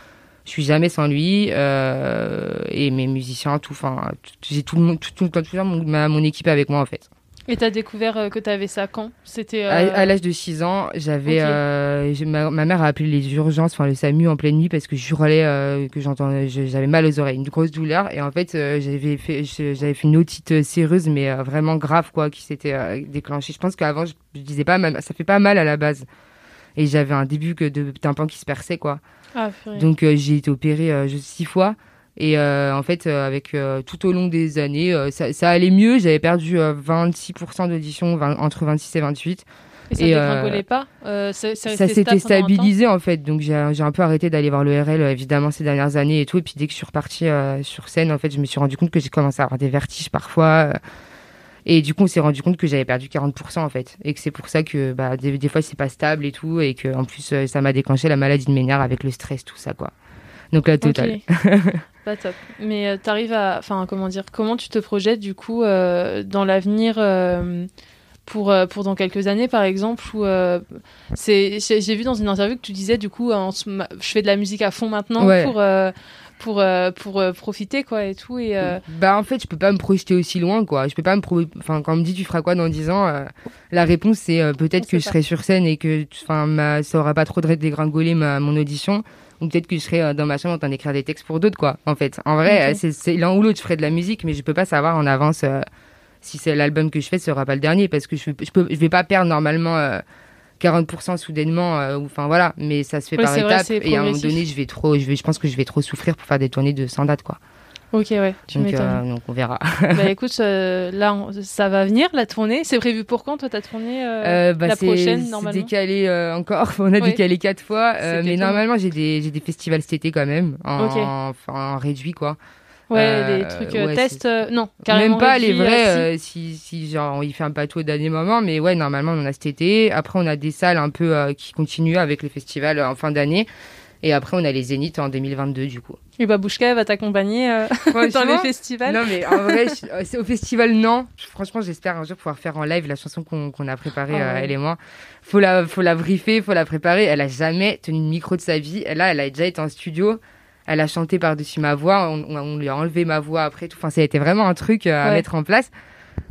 je 0.47 0.51
suis 0.51 0.63
jamais 0.65 0.89
sans 0.89 1.07
lui 1.09 1.49
euh, 1.51 2.55
et 2.71 2.91
mes 2.91 3.07
musiciens 3.07 3.59
tout 3.59 3.73
enfin 3.73 4.13
j'ai 4.49 4.63
tout 4.63 4.77
le 4.77 4.83
monde 4.83 5.01
tout, 5.01 5.11
tout, 5.15 5.29
tout, 5.29 5.43
tout 5.43 5.57
mon, 5.65 5.85
ma- 5.85 6.09
mon 6.09 6.23
équipe 6.23 6.47
avec 6.49 6.69
moi 6.71 6.81
en 6.81 6.87
fait 6.87 7.11
Et 7.49 7.57
t'as 7.57 7.71
découvert 7.71 8.17
euh, 8.17 8.29
que 8.29 8.39
t'avais 8.41 8.67
ça 8.67 8.87
quand? 8.87 9.11
C'était. 9.25 9.63
à, 9.65 9.79
euh, 9.79 9.91
à 9.95 10.05
l'âge 10.07 10.21
de 10.21 10.31
6 10.33 10.63
ans, 10.63 10.89
j'avais 10.95 11.39
euh, 11.41 12.13
ma, 12.27 12.51
ma 12.51 12.65
mère 12.65 12.83
a 12.83 12.87
appelé 12.87 13.09
les 13.09 13.35
urgences, 13.35 13.73
enfin 13.75 13.87
le 13.87 13.95
SAMU 13.95 14.27
en 14.29 14.37
pleine 14.37 14.57
nuit 14.59 14.69
parce 14.69 14.87
que 14.87 14.97
je 14.97 15.11
hurlais 15.11 15.45
euh, 15.45 15.87
que 15.89 16.01
j'entendais, 16.01 16.49
je- 16.49 16.67
j'avais 16.67 16.87
mal 16.89 17.05
aux 17.07 17.19
oreilles, 17.21 17.37
une 17.37 17.45
grosse 17.49 17.71
douleur 17.71 18.13
et 18.13 18.21
en 18.21 18.31
fait 18.33 18.53
j'avais 18.53 19.17
fait 19.17 19.45
j'avais 19.45 19.95
fait 19.95 20.09
une 20.09 20.17
otite 20.17 20.63
séreuse 20.63 21.09
mais 21.09 21.33
vraiment 21.37 21.77
grave 21.77 22.11
quoi 22.13 22.31
qui 22.31 22.43
s'était 22.43 23.01
déclenchée. 23.03 23.53
Je 23.53 23.59
pense 23.59 23.77
qu'avant 23.77 24.07
je, 24.07 24.15
je 24.35 24.41
disais 24.41 24.65
pas 24.65 24.79
ça 25.01 25.15
fait 25.15 25.25
pas 25.25 25.39
mal 25.39 25.59
à 25.59 25.65
la 25.65 25.77
base 25.77 26.05
et 26.77 26.87
j'avais 26.87 27.15
un 27.15 27.25
début 27.25 27.55
que 27.55 27.65
de 27.69 27.91
tympan 27.91 28.27
qui 28.27 28.39
se 28.39 28.45
perçait 28.45 28.79
quoi. 28.79 28.99
Ah. 29.37 29.51
Donc 29.79 30.03
euh, 30.03 30.17
j'ai 30.17 30.37
été 30.37 30.51
opérée 30.51 30.91
euh, 30.91 31.07
six 31.09 31.45
fois. 31.45 31.77
Et 32.17 32.39
euh, 32.39 32.75
en 32.75 32.83
fait, 32.83 33.07
euh, 33.07 33.27
avec 33.27 33.55
euh, 33.55 33.83
tout 33.83 34.07
au 34.07 34.13
long 34.13 34.29
des 34.29 34.59
années, 34.59 34.95
ça, 35.11 35.35
ça 35.35 35.51
allait 35.51 35.71
mieux. 35.71 35.99
J'avais 35.99 36.19
perdu 36.19 36.59
euh, 36.59 36.73
26% 36.75 37.69
d'audition, 37.69 38.17
20 38.17 38.39
entre 38.39 38.65
26 38.65 38.97
et 38.97 39.01
28. 39.03 39.45
Et 39.91 39.95
ça 39.95 40.05
euh, 40.05 40.63
pas 40.63 40.87
Ça 41.05 41.51
resté 41.53 41.89
s'était 41.89 42.19
stabilisé 42.19 42.87
en 42.87 42.99
fait. 42.99 43.19
Donc 43.19 43.43
j'ai 43.43 43.55
un 43.55 43.93
peu 43.93 44.03
arrêté 44.03 44.31
d'aller 44.31 44.49
voir 44.51 44.65
le 44.65 44.83
RL 44.83 45.03
évidemment 45.03 45.51
ces 45.51 45.63
dernières 45.63 45.97
années 45.97 46.23
et 46.23 46.27
tout. 46.27 46.39
Et 46.39 46.43
puis 46.43 46.55
dès 46.57 46.67
que 46.67 46.73
je 46.73 46.77
suis 46.79 46.87
repartie 46.87 47.27
sur 47.63 47.89
scène, 47.91 48.11
en 48.11 48.19
fait, 48.19 48.33
je 48.33 48.41
me 48.41 48.47
suis 48.47 48.59
rendu 48.59 48.77
compte 48.79 48.91
que 48.91 48.99
j'ai 48.99 49.11
commencé 49.11 49.43
à 49.43 49.45
avoir 49.45 49.59
des 49.59 49.69
vertiges 49.69 50.09
parfois. 50.09 50.73
Et 51.69 51.83
du 51.83 51.93
coup, 51.95 52.05
on 52.05 52.07
s'est 52.07 52.21
rendu 52.21 52.43
compte 52.43 52.57
que 52.57 52.67
j'avais 52.67 52.85
perdu 52.85 53.09
40% 53.09 53.59
en 53.59 53.69
fait. 53.69 53.97
Et 54.05 54.15
que 54.15 54.21
c'est 54.21 54.31
pour 54.31 54.49
ça 54.49 54.63
que 54.63 54.93
bah, 54.93 55.17
des, 55.17 55.37
des 55.37 55.49
fois, 55.49 55.61
c'est 55.63 55.77
pas 55.77 55.89
stable 55.89 56.25
et 56.25 56.33
tout. 56.33 56.61
Et 56.61 56.75
que 56.75 56.95
en 56.95 57.05
plus, 57.05 57.33
euh, 57.33 57.47
ça 57.47 57.61
m'a 57.61 57.73
déclenché 57.73 58.09
la 58.09 58.17
maladie 58.17 58.45
de 58.47 58.53
Ménard 58.53 58.81
avec 58.81 59.03
le 59.03 59.11
stress, 59.11 59.45
tout 59.45 59.57
ça 59.57 59.73
quoi. 59.75 59.91
Donc 60.53 60.69
la 60.69 60.79
totale. 60.79 61.19
Ok. 61.29 61.63
pas 62.05 62.17
top. 62.17 62.35
Mais 62.61 62.87
euh, 62.89 62.97
t'arrives 62.97 63.33
à, 63.33 63.57
enfin, 63.59 63.85
comment 63.89 64.07
dire, 64.09 64.23
comment 64.33 64.57
tu 64.57 64.69
te 64.69 64.79
projettes 64.79 65.19
du 65.19 65.35
coup 65.35 65.65
euh, 65.65 66.23
dans 66.23 66.45
l'avenir 66.45 66.95
euh, 66.99 67.67
pour 68.27 68.55
pour 68.71 68.85
dans 68.85 68.95
quelques 68.95 69.27
années 69.27 69.49
par 69.49 69.63
exemple 69.63 70.03
où 70.15 70.25
euh, 70.25 70.61
c'est, 71.15 71.59
j'ai 71.61 71.95
vu 71.97 72.05
dans 72.05 72.15
une 72.15 72.29
interview 72.29 72.57
que 72.57 72.61
tu 72.61 72.73
disais 72.73 72.99
du 72.99 73.09
coup, 73.09 73.33
en 73.33 73.51
je 73.51 73.85
fais 74.01 74.23
de 74.23 74.27
la 74.27 74.37
musique 74.37 74.63
à 74.63 74.71
fond 74.71 74.89
maintenant 74.89 75.25
Ouais. 75.27 75.45
pour 75.45 75.61
euh, 75.61 75.91
pour 76.39 76.61
euh, 76.61 76.91
pour 76.91 77.21
euh, 77.21 77.33
profiter 77.33 77.83
quoi 77.85 78.05
et 78.05 78.15
tout 78.15 78.39
et 78.39 78.57
euh, 78.57 78.79
Bah 78.89 79.17
en 79.17 79.23
fait, 79.23 79.43
je 79.43 79.47
peux 79.47 79.57
pas 79.57 79.73
me 79.73 79.79
projeter 79.79 80.15
aussi 80.15 80.39
loin 80.41 80.65
quoi. 80.65 80.89
Je 80.89 80.95
peux 80.95 81.03
pas 81.03 81.17
me 81.17 81.21
pro... 81.21 81.43
enfin 81.59 81.83
quand 81.83 81.95
on 81.95 81.97
me 81.97 82.03
dit 82.03 82.15
tu 82.15 82.25
feras 82.25 82.43
quoi 82.43 82.55
dans 82.55 82.69
10 82.69 82.91
ans, 82.91 83.25
la 83.73 83.85
réponse 83.85 84.19
c'est 84.19 84.41
peut-être 84.59 84.87
que 84.89 84.99
je 84.99 85.05
pas. 85.05 85.11
serai 85.11 85.23
sur 85.23 85.43
scène 85.43 85.67
et 85.67 85.77
que 85.77 86.07
enfin 86.23 86.47
ma... 86.47 86.83
ça 86.83 86.99
aura 86.99 87.15
pas 87.15 87.25
trop 87.25 87.41
de 87.41 87.55
dégringoler 87.55 88.15
ma 88.15 88.41
mon 88.41 88.57
audition 88.57 89.03
ou 89.41 89.49
peut-être 89.49 89.67
que 89.67 89.77
je 89.77 89.81
serai 89.81 90.15
dans 90.15 90.27
ma 90.27 90.39
chambre 90.39 90.55
en 90.55 90.59
train 90.59 90.69
d'écrire 90.71 90.93
des 90.93 91.03
textes 91.03 91.27
pour 91.27 91.41
d'autres 91.41 91.59
quoi. 91.59 91.79
En 91.87 91.95
fait, 91.95 92.21
en 92.25 92.37
vrai, 92.37 92.75
c'est 92.75 93.17
l'un 93.17 93.33
ou 93.35 93.43
l'autre, 93.43 93.59
je 93.59 93.63
ferai 93.63 93.77
de 93.77 93.83
la 93.83 93.91
musique 93.91 94.25
mais 94.25 94.35
je 94.35 94.43
peux 94.43 94.55
pas 94.55 94.65
savoir 94.65 94.97
en 94.97 95.07
avance 95.07 95.45
si 96.21 96.39
c'est 96.39 96.55
l'album 96.55 96.91
que 96.91 97.01
je 97.01 97.09
fais 97.09 97.19
ce 97.19 97.27
sera 97.27 97.45
pas 97.45 97.55
le 97.55 97.61
dernier 97.61 97.89
parce 97.89 98.07
que 98.07 98.17
je 98.17 98.31
je 98.41 98.51
peux 98.51 98.67
je 98.71 98.77
vais 98.77 98.89
pas 98.89 99.05
perdre 99.05 99.29
normalement 99.29 100.01
40% 100.61 101.17
soudainement 101.17 101.79
euh, 101.79 101.99
enfin 101.99 102.27
voilà, 102.27 102.55
mais 102.57 102.83
ça 102.83 103.01
se 103.01 103.09
fait 103.09 103.17
Ouais, 103.17 103.25
par 103.25 103.35
c'est 103.35 103.43
vrai, 103.43 103.55
étapes 103.55 103.67
c'est 103.67 103.79
et 103.87 103.97
à 103.97 104.01
un 104.01 104.05
moment 104.05 104.19
donné, 104.19 104.45
je 104.45 104.55
vais 104.55 104.67
trop 104.67 104.97
je 104.99 105.05
vais 105.05 105.17
je 105.17 105.23
pense 105.23 105.39
que 105.39 105.49
je 105.49 105.57
vais 105.57 105.65
trop 105.65 105.83
souffrir 105.83 106.17
pour 106.17 106.27
faire 106.27 106.39
des 106.39 106.49
tournées 106.49 106.73
de 106.73 106.87
100 106.87 107.05
dates 107.07 107.23
quoi. 107.23 107.39
Ok, 107.93 108.09
ouais, 108.11 108.35
tu 108.49 108.59
Donc, 108.59 108.75
euh, 108.75 109.03
donc 109.03 109.21
on 109.29 109.33
verra. 109.33 109.61
bah 109.81 110.05
écoute, 110.11 110.37
euh, 110.41 110.91
là, 110.91 111.15
on- 111.15 111.31
ça 111.41 111.69
va 111.69 111.85
venir, 111.87 112.09
la 112.15 112.27
tournée. 112.27 112.63
C'est 112.65 112.79
prévu 112.79 113.05
pour 113.05 113.23
quand, 113.23 113.37
toi, 113.39 113.49
ta 113.49 113.63
tournée 113.63 114.05
euh, 114.05 114.55
bah, 114.55 114.67
La 114.67 114.75
c'est- 114.77 114.87
prochaine, 114.87 115.23
c'est 115.25 115.31
normalement 115.31 115.63
décalé 115.63 116.07
euh, 116.07 116.35
encore. 116.35 116.73
On 116.81 116.93
a 116.93 116.97
Oui. 116.99 117.03
décalé 117.03 117.39
quatre 117.39 117.61
fois. 117.63 117.95
mais 118.25 118.37
normalement, 118.37 118.77
j'ai 118.77 118.91
des, 118.91 119.23
j'ai 119.23 119.31
des 119.31 119.41
festivals 119.41 119.83
cet 119.83 119.93
été 119.93 120.11
quand 120.11 120.27
même. 120.27 120.59
En, 120.65 121.31
enfin, 121.31 121.75
en 121.75 121.79
réduit, 121.79 122.13
quoi. 122.13 122.37
Ouais, 122.89 123.01
Euh, 123.01 123.39
les 123.39 123.49
trucs 123.49 123.75
euh, 123.75 123.87
ouais, 123.87 123.95
tests. 123.95 124.27
euh, 124.27 124.49
non, 124.51 124.69
carrément. 124.85 125.17
Même 125.17 125.21
pas 125.21 125.39
les 125.39 125.53
vrais, 125.53 125.89
euh, 125.89 126.15
euh, 126.15 126.17
si, 126.19 126.57
si 126.57 126.89
genre 126.89 127.25
il 127.25 127.33
fait 127.33 127.43
un 127.45 127.51
pâteau 127.51 127.81
au 127.81 127.83
dernier 127.83 128.11
moment, 128.11 128.41
mais 128.41 128.61
ouais, 128.61 128.75
normalement 128.77 129.13
on 129.13 129.23
en 129.23 129.27
a 129.27 129.33
cet 129.33 129.47
été. 129.47 129.91
Après, 129.91 130.19
on 130.21 130.27
a 130.27 130.37
des 130.37 130.53
salles 130.53 130.77
un 130.79 130.91
peu 130.91 131.17
euh, 131.17 131.33
qui 131.33 131.53
continuent 131.53 131.97
avec 131.97 132.23
les 132.23 132.29
festivals 132.29 132.79
euh, 132.79 132.89
en 132.89 132.95
fin 132.95 133.11
d'année. 133.11 133.47
Et 134.03 134.13
après, 134.13 134.37
on 134.37 134.45
a 134.45 134.53
les 134.53 134.63
Zéniths 134.63 134.99
en 135.01 135.09
2022, 135.09 135.67
du 135.67 135.81
coup. 135.81 135.97
Et 136.19 136.27
Babouchka 136.27 136.75
va 136.75 136.85
t'accompagner 136.85 137.51
euh, 137.51 137.67
dans 138.13 138.25
les 138.25 138.39
festivals. 138.39 138.95
Non, 138.95 139.03
mais 139.09 139.25
en 139.27 139.39
vrai, 139.45 139.67
je- 139.69 139.87
euh, 139.91 140.03
c'est 140.05 140.19
au 140.19 140.23
festival, 140.25 140.73
non. 140.75 141.07
Franchement, 141.17 141.63
j'espère 141.63 141.97
un 141.97 142.05
jour 142.05 142.17
pouvoir 142.17 142.39
faire 142.39 142.57
en 142.59 142.65
live 142.65 142.87
la 142.87 142.95
chanson 142.95 143.25
qu'on 143.25 143.51
qu'on 143.51 143.67
a 143.67 143.77
préparée, 143.77 144.15
euh, 144.21 144.35
ouais. 144.35 144.41
elle 144.45 144.51
et 144.53 144.59
moi. 144.59 144.77
Faut 145.23 145.41
la, 145.41 145.67
faut 145.67 145.83
la 145.83 145.95
briefer, 145.97 146.41
faut 146.43 146.53
la 146.53 146.67
préparer. 146.67 147.05
Elle 147.05 147.23
a 147.23 147.27
jamais 147.27 147.79
tenu 147.83 147.99
le 147.99 148.05
micro 148.05 148.37
de 148.37 148.43
sa 148.43 148.59
vie. 148.61 148.85
Elle, 148.87 148.99
là, 148.99 149.11
elle 149.11 149.19
a 149.19 149.29
déjà 149.31 149.47
été 149.47 149.61
en 149.61 149.69
studio. 149.69 150.21
Elle 150.67 150.81
a 150.81 150.87
chanté 150.87 151.19
par-dessus 151.19 151.61
ma 151.61 151.75
voix. 151.75 152.09
On, 152.11 152.25
on- 152.37 152.57
lui 152.59 152.69
a 152.69 152.77
enlevé 152.77 153.05
ma 153.05 153.21
voix 153.21 153.45
après 153.45 153.69
tout. 153.69 153.77
Enfin, 153.79 153.91
ça 153.91 154.01
a 154.01 154.05
été 154.05 154.19
vraiment 154.19 154.47
un 154.49 154.55
truc 154.55 154.87
euh, 154.87 155.05
à 155.05 155.09
Ouais. 155.09 155.15
mettre 155.15 155.35
en 155.35 155.43
place. 155.43 155.71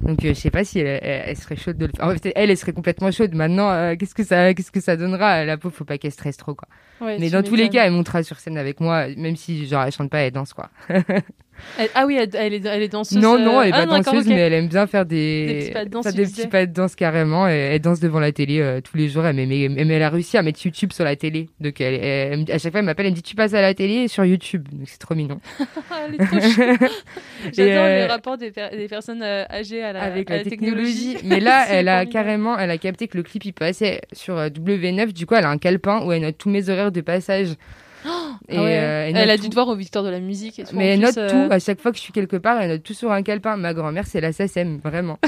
Donc, 0.02 0.26
euh, 0.26 0.30
je 0.30 0.34
sais 0.34 0.50
pas 0.52 0.64
si 0.66 0.80
elle, 0.80 1.00
elle- 1.02 1.24
elle 1.28 1.38
serait 1.38 1.56
chaude 1.56 1.78
de 1.78 1.86
le 1.86 1.92
faire. 1.96 2.06
En 2.06 2.12
fait, 2.12 2.32
elle, 2.36 2.50
elle 2.50 2.58
serait 2.58 2.74
complètement 2.74 3.12
chaude. 3.12 3.34
Maintenant, 3.34 3.70
euh, 3.72 3.96
qu'est-ce 3.96 4.14
que 4.16 4.24
ça, 4.24 4.54
qu'est-ce 4.54 4.72
que 4.72 4.82
ça 4.82 4.98
donnera 4.98 5.46
La 5.46 5.58
pauvre, 5.58 5.74
faut 5.76 5.86
pas 5.86 5.98
qu'elle 5.98 6.12
stresse 6.12 6.38
trop, 6.38 6.54
quoi. 6.56 6.68
Ouais, 7.02 7.18
Mais 7.20 7.30
dans 7.30 7.44
tous 7.44 7.56
les 7.56 7.70
cas, 7.70 7.86
elle 7.86 7.92
montera 7.94 8.24
sur 8.24 8.40
scène 8.40 8.58
avec 8.58 8.80
moi, 8.82 9.08
même 9.16 9.36
si 9.36 9.66
genre 9.68 9.84
elle 9.84 9.92
chante 9.92 10.10
pas, 10.10 10.20
elle 10.20 10.32
danse, 10.32 10.54
quoi. 10.54 10.70
Elle- 11.78 11.90
ah 11.96 12.06
oui, 12.06 12.18
elle, 12.20 12.30
elle 12.34 12.54
est, 12.54 12.66
elle 12.66 12.82
est 12.84 12.88
danseuse. 12.88 13.18
Non, 13.18 13.38
non, 13.38 13.60
euh, 13.60 13.64
elle 13.64 13.70
est 13.70 13.74
ah 13.74 13.86
pas 13.86 13.98
d'accord, 13.98 14.14
danseuse, 14.14 14.28
mais 14.28 14.36
elle 14.40 14.54
aime 14.54 14.68
bien 14.68 14.88
faire 14.88 15.06
des, 15.06 15.46
Des 15.48 15.60
petits 15.62 15.72
pas 15.72 15.86
de 15.86 15.90
danse, 15.90 16.04
faire 16.04 16.12
tu 16.14 16.18
des 16.20 16.26
disais. 16.26 16.42
petits 16.44 16.48
pas 16.50 16.66
de 16.66 16.72
danse 16.74 16.96
carrément. 16.96 17.48
Et 17.50 17.54
elle 17.54 17.80
danse 17.82 18.00
devant 18.00 18.20
la 18.20 18.32
télé 18.32 18.60
euh, 18.60 18.82
tous 18.82 18.98
les 18.98 19.10
jours. 19.10 19.26
Elle, 19.26 19.36
met- 19.36 19.46
mais, 19.46 19.86
mais 19.86 19.94
elle 19.94 20.04
a 20.04 20.10
réussi 20.10 20.38
à 20.38 20.42
mettre 20.44 20.64
YouTube 20.66 20.92
sur 20.94 21.04
la 21.06 21.16
télé. 21.16 21.50
Donc 21.60 21.80
elle, 21.82 22.46
à 22.52 22.58
chaque 22.60 22.72
fois, 22.72 22.80
elle 22.80 22.86
m'appelle, 22.86 23.06
elle 23.08 23.12
me 23.12 23.16
dit 23.16 23.24
tu 23.24 23.36
passes 23.36 23.54
à 23.54 23.62
la 23.62 23.74
télé 23.74 24.08
sur 24.08 24.26
YouTube. 24.26 24.68
Donc 24.72 24.88
c'est 24.88 24.98
trop 25.00 25.16
mignon. 25.16 25.40
Ah, 25.60 26.06
elle 26.08 26.16
est 26.16 26.26
trop. 26.26 26.38
J'adore 27.54 27.84
euh, 27.86 28.00
les 28.00 28.06
rapports 28.06 28.38
des, 28.38 28.52
per- 28.52 28.70
des 28.72 28.88
personnes 28.88 29.22
euh, 29.24 29.44
âgées 29.50 29.84
à 29.84 29.94
la, 29.94 30.02
avec 30.04 30.30
à 30.32 30.38
la, 30.38 30.44
technologie. 30.44 31.18
Mais 31.24 31.40
là, 31.40 31.66
elle 31.70 31.88
a 31.88 32.06
carrément, 32.06 32.58
elle 32.58 32.72
a 32.72 32.78
capté 32.78 33.08
que 33.08 33.18
le 33.18 33.24
clip 33.24 33.46
il 33.46 33.54
passait 33.54 34.02
sur 34.14 34.38
euh, 34.38 34.50
W9. 34.50 35.14
Du 35.14 35.26
coup, 35.26 35.36
elle 35.36 35.46
a 35.46 35.50
un 35.50 35.58
calepin 35.58 36.04
où 36.06 36.12
elle 36.12 36.22
note 36.24 36.38
tous 36.38 36.50
mes 36.50 36.70
horaires 36.70 36.92
de 36.92 37.02
passage. 37.02 37.50
Et, 38.50 38.58
Ah 38.58 38.62
ouais. 38.64 38.80
euh, 38.80 39.12
elle 39.16 39.30
a 39.30 39.38
dû 39.38 39.50
te 39.50 39.54
voir 39.56 39.68
au 39.68 39.76
Victoire 39.76 40.04
de 40.04 40.10
la 40.10 40.20
musique 40.20 40.60
et 40.60 40.64
tout. 40.64 40.76
Mais 40.76 40.90
elle 40.90 41.00
note 41.00 41.18
euh, 41.18 41.30
tout. 41.48 41.52
À 41.54 41.60
chaque 41.60 41.82
fois 41.82 41.92
que 41.92 41.98
je 41.98 42.04
suis 42.04 42.14
quelque 42.14 42.38
part, 42.38 42.62
elle 42.62 42.70
note 42.70 42.84
tout 42.84 42.94
sur 42.94 43.12
un 43.12 43.24
calepin. 43.24 43.58
Ma 43.58 43.74
grand-mère, 43.74 44.06
c'est 44.08 44.22
la 44.22 44.32
SACEM, 44.34 44.80
vraiment. 44.84 45.18